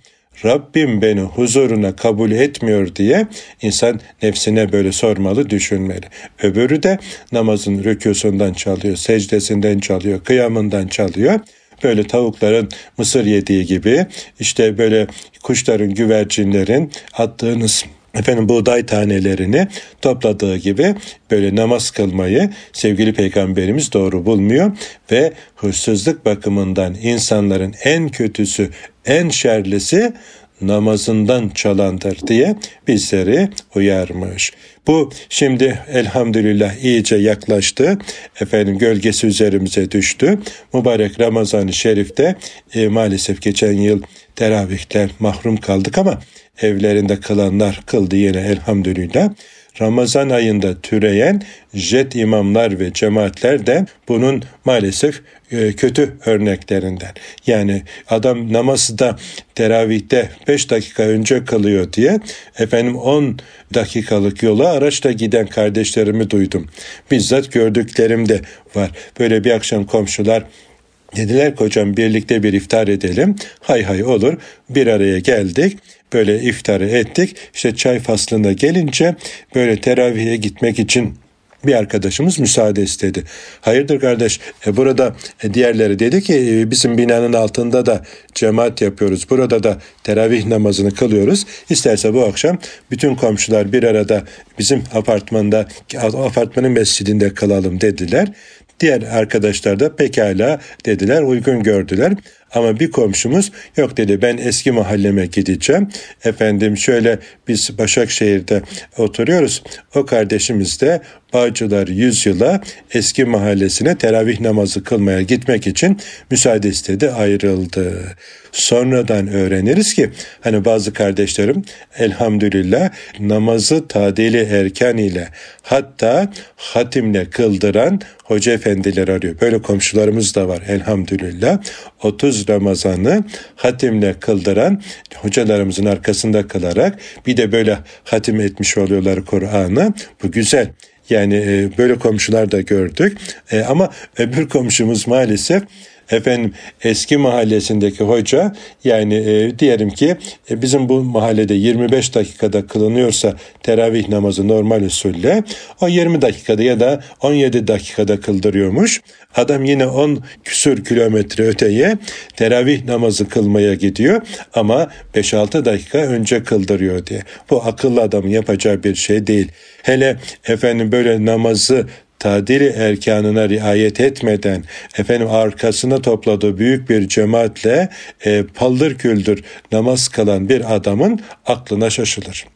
Rabbim 0.44 1.03
beni 1.03 1.20
huzuruna 1.20 1.96
kabul 1.96 2.31
etmiyor 2.31 2.94
diye 2.96 3.27
insan 3.62 4.01
nefsine 4.22 4.72
böyle 4.72 4.92
sormalı, 4.92 5.51
düşünmeli. 5.51 6.07
Öbürü 6.42 6.83
de 6.83 6.98
namazın 7.33 7.83
rükûsundan 7.83 8.53
çalıyor, 8.53 8.96
secdesinden 8.96 9.79
çalıyor, 9.79 10.24
kıyamından 10.24 10.87
çalıyor 10.87 11.40
böyle 11.85 12.07
tavukların 12.07 12.68
mısır 12.98 13.24
yediği 13.24 13.66
gibi 13.66 14.07
işte 14.40 14.79
böyle 14.79 15.07
kuşların, 15.42 15.94
güvercinlerin 15.94 16.92
attığınız 17.12 17.85
efendim 18.14 18.48
buğday 18.48 18.86
tanelerini 18.86 19.68
topladığı 20.02 20.56
gibi 20.56 20.94
böyle 21.30 21.56
namaz 21.56 21.90
kılmayı 21.90 22.50
sevgili 22.72 23.12
peygamberimiz 23.14 23.92
doğru 23.92 24.26
bulmuyor 24.26 24.72
ve 25.12 25.32
hırsızlık 25.56 26.24
bakımından 26.24 26.94
insanların 27.02 27.74
en 27.84 28.08
kötüsü, 28.08 28.70
en 29.04 29.28
şerlisi 29.28 30.12
namazından 30.60 31.48
çalandır 31.48 32.26
diye 32.26 32.56
bizleri 32.88 33.48
uyarmış. 33.74 34.52
Bu 34.86 35.10
şimdi 35.28 35.78
elhamdülillah 35.92 36.84
iyice 36.84 37.16
yaklaştı. 37.16 37.98
Efendim 38.40 38.78
gölgesi 38.78 39.26
üzerimize 39.26 39.90
düştü. 39.90 40.38
Mübarek 40.74 41.20
Ramazan-ı 41.20 41.72
Şerif'te 41.72 42.34
e, 42.74 42.88
maalesef 42.88 43.42
geçen 43.42 43.72
yıl 43.72 44.02
teravihler 44.36 45.10
mahrum 45.18 45.56
kaldık 45.56 45.98
ama 45.98 46.20
evlerinde 46.62 47.20
kılanlar 47.20 47.80
kıldı 47.86 48.16
yine 48.16 48.40
elhamdülillah. 48.40 49.30
Ramazan 49.80 50.30
ayında 50.30 50.80
türeyen 50.80 51.42
jet 51.74 52.16
imamlar 52.16 52.80
ve 52.80 52.92
cemaatler 52.92 53.66
de 53.66 53.86
bunun 54.08 54.42
maalesef 54.64 55.20
kötü 55.76 56.16
örneklerinden. 56.26 57.12
Yani 57.46 57.82
adam 58.08 58.52
namazı 58.52 58.98
da 58.98 59.16
teravihte 59.54 60.30
5 60.48 60.70
dakika 60.70 61.02
önce 61.02 61.44
kılıyor 61.44 61.92
diye 61.92 62.20
efendim 62.58 62.96
10 62.96 63.38
dakikalık 63.74 64.42
yola 64.42 64.68
araçla 64.68 65.12
giden 65.12 65.46
kardeşlerimi 65.46 66.30
duydum. 66.30 66.66
Bizzat 67.11 67.52
gördüklerim 67.52 68.28
de 68.28 68.40
var. 68.74 68.90
Böyle 69.20 69.44
bir 69.44 69.50
akşam 69.50 69.84
komşular 69.84 70.44
Dediler 71.16 71.56
ki 71.56 71.64
hocam 71.64 71.96
birlikte 71.96 72.42
bir 72.42 72.52
iftar 72.52 72.88
edelim. 72.88 73.37
Hay 73.61 73.82
hay 73.82 74.04
olur. 74.04 74.34
Bir 74.70 74.87
araya 74.87 75.18
geldik. 75.18 75.78
Böyle 76.12 76.42
iftarı 76.42 76.88
ettik. 76.88 77.37
İşte 77.54 77.76
çay 77.76 77.98
faslında 77.98 78.52
gelince 78.52 79.14
böyle 79.54 79.80
teravihe 79.80 80.37
gitmek 80.37 80.78
için 80.78 81.14
bir 81.66 81.74
arkadaşımız 81.74 82.38
müsaade 82.38 82.82
istedi. 82.82 83.24
Hayırdır 83.60 84.00
kardeş 84.00 84.40
e, 84.66 84.76
burada 84.76 85.16
e, 85.42 85.54
diğerleri 85.54 85.98
dedi 85.98 86.22
ki 86.22 86.34
e, 86.34 86.70
bizim 86.70 86.98
binanın 86.98 87.32
altında 87.32 87.86
da 87.86 88.02
cemaat 88.34 88.80
yapıyoruz. 88.80 89.30
Burada 89.30 89.62
da 89.62 89.78
teravih 90.04 90.46
namazını 90.46 90.94
kılıyoruz. 90.94 91.46
İsterse 91.70 92.14
bu 92.14 92.24
akşam 92.24 92.58
bütün 92.90 93.14
komşular 93.14 93.72
bir 93.72 93.82
arada 93.82 94.24
bizim 94.58 94.84
apartmanda 94.94 95.68
apartmanın 95.96 96.72
mescidinde 96.72 97.34
kalalım 97.34 97.80
dediler. 97.80 98.28
Diğer 98.80 99.02
arkadaşlar 99.02 99.80
da 99.80 99.96
pekala 99.96 100.60
dediler, 100.86 101.22
uygun 101.22 101.62
gördüler. 101.62 102.12
Ama 102.54 102.80
bir 102.80 102.90
komşumuz 102.90 103.52
yok 103.76 103.96
dedi 103.96 104.22
ben 104.22 104.36
eski 104.36 104.72
mahalleme 104.72 105.26
gideceğim. 105.26 105.88
Efendim 106.24 106.76
şöyle 106.76 107.18
biz 107.48 107.78
Başakşehir'de 107.78 108.62
oturuyoruz. 108.98 109.62
O 109.94 110.06
kardeşimiz 110.06 110.80
de 110.80 111.00
Bağcılar 111.32 111.88
yüzyıla 111.88 112.60
eski 112.94 113.24
mahallesine 113.24 113.98
teravih 113.98 114.40
namazı 114.40 114.84
kılmaya 114.84 115.22
gitmek 115.22 115.66
için 115.66 115.98
müsaade 116.30 116.68
istedi 116.68 117.10
ayrıldı. 117.10 118.16
Sonradan 118.52 119.28
öğreniriz 119.28 119.94
ki 119.94 120.10
hani 120.40 120.64
bazı 120.64 120.92
kardeşlerim 120.92 121.64
elhamdülillah 121.98 122.90
namazı 123.20 123.88
tadili 123.88 124.40
erken 124.40 124.96
ile 124.96 125.28
hatta 125.62 126.32
hatimle 126.56 127.30
kıldıran 127.30 128.00
hoca 128.24 128.52
efendiler 128.52 129.08
arıyor. 129.08 129.40
Böyle 129.40 129.62
komşularımız 129.62 130.34
da 130.34 130.48
var 130.48 130.62
elhamdülillah. 130.68 131.58
30 132.02 132.48
Ramazan'ı 132.48 133.24
hatimle 133.56 134.14
kıldıran 134.20 134.82
hocalarımızın 135.14 135.86
arkasında 135.86 136.46
kılarak 136.46 136.98
bir 137.26 137.36
de 137.36 137.52
böyle 137.52 137.78
hatim 138.04 138.40
etmiş 138.40 138.78
oluyorlar 138.78 139.24
Kur'an'ı. 139.24 139.94
Bu 140.22 140.30
güzel. 140.30 140.70
Yani 141.10 141.34
e, 141.34 141.78
böyle 141.78 141.94
komşular 141.98 142.50
da 142.50 142.60
gördük. 142.60 143.18
E, 143.50 143.60
ama 143.60 143.90
öbür 144.18 144.48
komşumuz 144.48 145.08
maalesef 145.08 145.62
Efendim 146.10 146.54
eski 146.82 147.16
mahallesindeki 147.16 148.04
hoca 148.04 148.52
yani 148.84 149.14
e, 149.14 149.58
diyelim 149.58 149.90
ki 149.90 150.16
e, 150.50 150.62
bizim 150.62 150.88
bu 150.88 151.02
mahallede 151.02 151.54
25 151.54 152.14
dakikada 152.14 152.66
kılınıyorsa 152.66 153.34
teravih 153.62 154.08
namazı 154.08 154.48
normal 154.48 154.82
usulle 154.82 155.42
o 155.80 155.88
20 155.88 156.22
dakikada 156.22 156.62
ya 156.62 156.80
da 156.80 157.00
17 157.22 157.68
dakikada 157.68 158.20
kıldırıyormuş. 158.20 159.00
Adam 159.36 159.64
yine 159.64 159.86
10 159.86 160.24
küsür 160.44 160.84
kilometre 160.84 161.46
öteye 161.46 161.98
teravih 162.36 162.84
namazı 162.84 163.28
kılmaya 163.28 163.74
gidiyor 163.74 164.22
ama 164.54 164.90
5-6 165.14 165.64
dakika 165.64 165.98
önce 165.98 166.42
kıldırıyor 166.42 167.06
diye. 167.06 167.22
Bu 167.50 167.62
akıllı 167.62 168.02
adamın 168.02 168.28
yapacağı 168.28 168.82
bir 168.82 168.94
şey 168.94 169.26
değil. 169.26 169.48
Hele 169.82 170.16
efendim 170.44 170.92
böyle 170.92 171.24
namazı 171.24 171.86
tadiri 172.18 172.64
erkanına 172.64 173.48
riayet 173.48 174.00
etmeden 174.00 174.64
efendim 174.98 175.31
arkasına 175.31 176.02
topladığı 176.02 176.59
büyük 176.59 176.90
bir 176.90 177.09
cemaatle 177.09 177.88
e, 178.24 178.42
paldır 178.54 178.98
küldür 178.98 179.44
namaz 179.72 180.09
kılan 180.09 180.48
bir 180.48 180.74
adamın 180.74 181.20
aklına 181.46 181.90
şaşılır. 181.90 182.46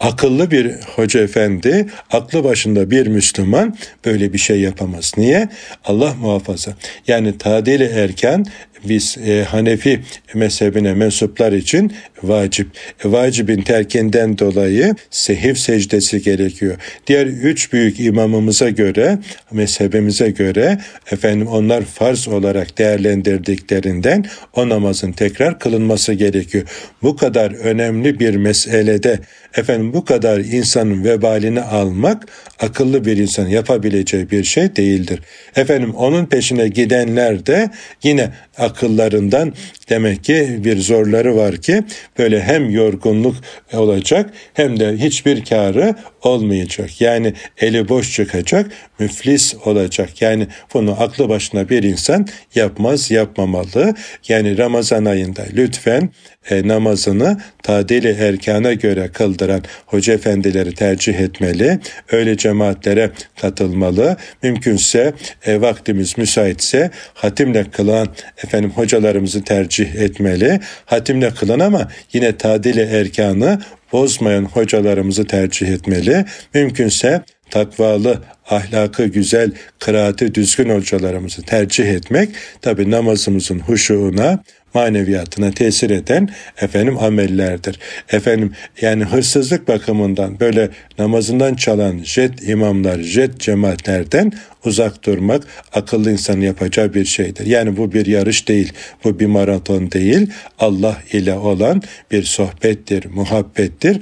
Akıllı 0.00 0.50
bir 0.50 0.72
hoca 0.96 1.20
efendi, 1.20 1.86
aklı 2.10 2.44
başında 2.44 2.90
bir 2.90 3.06
Müslüman 3.06 3.76
böyle 4.04 4.32
bir 4.32 4.38
şey 4.38 4.60
yapamaz. 4.60 5.12
Niye? 5.16 5.48
Allah 5.84 6.14
muhafaza. 6.14 6.72
Yani 7.08 7.38
tadili 7.38 7.84
erken 7.84 8.46
biz 8.88 9.18
e, 9.26 9.44
Hanefi 9.44 10.00
mezhebine 10.34 10.94
mensuplar 10.94 11.52
için 11.52 11.92
vacip. 12.22 12.66
E, 13.04 13.12
vacibin 13.12 13.62
terkinden 13.62 14.38
dolayı 14.38 14.94
sehiv 15.10 15.54
secdesi 15.54 16.22
gerekiyor. 16.22 16.76
Diğer 17.06 17.26
üç 17.26 17.72
büyük 17.72 18.00
imamımıza 18.00 18.68
göre, 18.68 19.18
mezhebimize 19.50 20.30
göre 20.30 20.78
efendim 21.10 21.46
onlar 21.46 21.82
farz 21.82 22.28
olarak 22.28 22.78
değerlendirdiklerinden 22.78 24.24
o 24.56 24.68
namazın 24.68 25.12
tekrar 25.12 25.58
kılınması 25.58 26.12
gerekiyor. 26.12 26.64
Bu 27.02 27.16
kadar 27.16 27.50
önemli 27.50 28.20
bir 28.20 28.36
meselede 28.36 29.18
efendim 29.56 29.92
bu 29.92 30.04
kadar 30.04 30.38
insanın 30.38 31.04
vebalini 31.04 31.60
almak 31.60 32.28
akıllı 32.60 33.04
bir 33.04 33.16
insan 33.16 33.46
yapabileceği 33.46 34.30
bir 34.30 34.44
şey 34.44 34.76
değildir. 34.76 35.20
Efendim 35.56 35.94
onun 35.94 36.26
peşine 36.26 36.68
gidenler 36.68 37.46
de 37.46 37.70
yine 38.02 38.30
akıllarından 38.72 39.52
demek 39.88 40.24
ki 40.24 40.60
bir 40.64 40.80
zorları 40.80 41.36
var 41.36 41.56
ki 41.56 41.82
böyle 42.18 42.42
hem 42.42 42.70
yorgunluk 42.70 43.36
olacak 43.72 44.30
hem 44.54 44.80
de 44.80 44.96
hiçbir 44.96 45.44
karı 45.44 45.94
olmayacak. 46.22 47.00
Yani 47.00 47.34
eli 47.58 47.88
boş 47.88 48.12
çıkacak, 48.12 48.70
müflis 48.98 49.54
olacak. 49.64 50.22
Yani 50.22 50.46
bunu 50.74 51.02
aklı 51.02 51.28
başına 51.28 51.68
bir 51.68 51.82
insan 51.82 52.26
yapmaz, 52.54 53.10
yapmamalı. 53.10 53.94
Yani 54.28 54.58
Ramazan 54.58 55.04
ayında 55.04 55.42
lütfen 55.54 56.10
e, 56.50 56.68
namazını 56.68 57.40
tadili 57.62 58.08
erkana 58.08 58.72
göre 58.72 59.08
kıldıran 59.12 59.62
hoca 59.86 60.12
efendileri 60.14 60.74
tercih 60.74 61.14
etmeli. 61.14 61.78
Öyle 62.12 62.36
cemaatlere 62.36 63.10
katılmalı. 63.40 64.16
Mümkünse 64.42 65.12
e, 65.46 65.60
vaktimiz 65.60 66.18
müsaitse 66.18 66.90
hatimle 67.14 67.64
kılan 67.70 68.08
efendim 68.44 68.72
hocalarımızı 68.74 69.44
tercih 69.44 69.94
etmeli. 69.94 70.60
Hatimle 70.86 71.30
kılan 71.30 71.60
ama 71.60 71.88
yine 72.12 72.36
tadili 72.36 72.80
erkanı 72.80 73.60
bozmayan 73.92 74.44
hocalarımızı 74.44 75.26
tercih 75.26 75.68
etmeli. 75.68 76.24
Mümkünse 76.54 77.22
takvalı, 77.50 78.22
ahlakı 78.50 79.06
güzel, 79.06 79.52
kıraati 79.78 80.34
düzgün 80.34 80.68
hocalarımızı 80.68 81.42
tercih 81.42 81.86
etmek 81.86 82.28
tabi 82.62 82.90
namazımızın 82.90 83.58
huşuğuna, 83.58 84.42
maneviyatına 84.74 85.50
tesir 85.50 85.90
eden 85.90 86.28
efendim 86.60 86.98
amellerdir. 86.98 87.78
Efendim 88.08 88.52
yani 88.80 89.04
hırsızlık 89.04 89.68
bakımından 89.68 90.40
böyle 90.40 90.70
namazından 90.98 91.54
çalan 91.54 92.00
jet 92.04 92.48
imamlar, 92.48 92.98
jet 92.98 93.40
cemaatlerden 93.40 94.32
uzak 94.64 95.04
durmak 95.04 95.42
akıllı 95.72 96.12
insanın 96.12 96.40
yapacağı 96.40 96.94
bir 96.94 97.04
şeydir. 97.04 97.46
Yani 97.46 97.76
bu 97.76 97.92
bir 97.92 98.06
yarış 98.06 98.48
değil, 98.48 98.72
bu 99.04 99.20
bir 99.20 99.26
maraton 99.26 99.90
değil. 99.90 100.30
Allah 100.58 100.96
ile 101.12 101.34
olan 101.34 101.82
bir 102.10 102.22
sohbettir, 102.22 103.06
muhabbettir, 103.06 104.00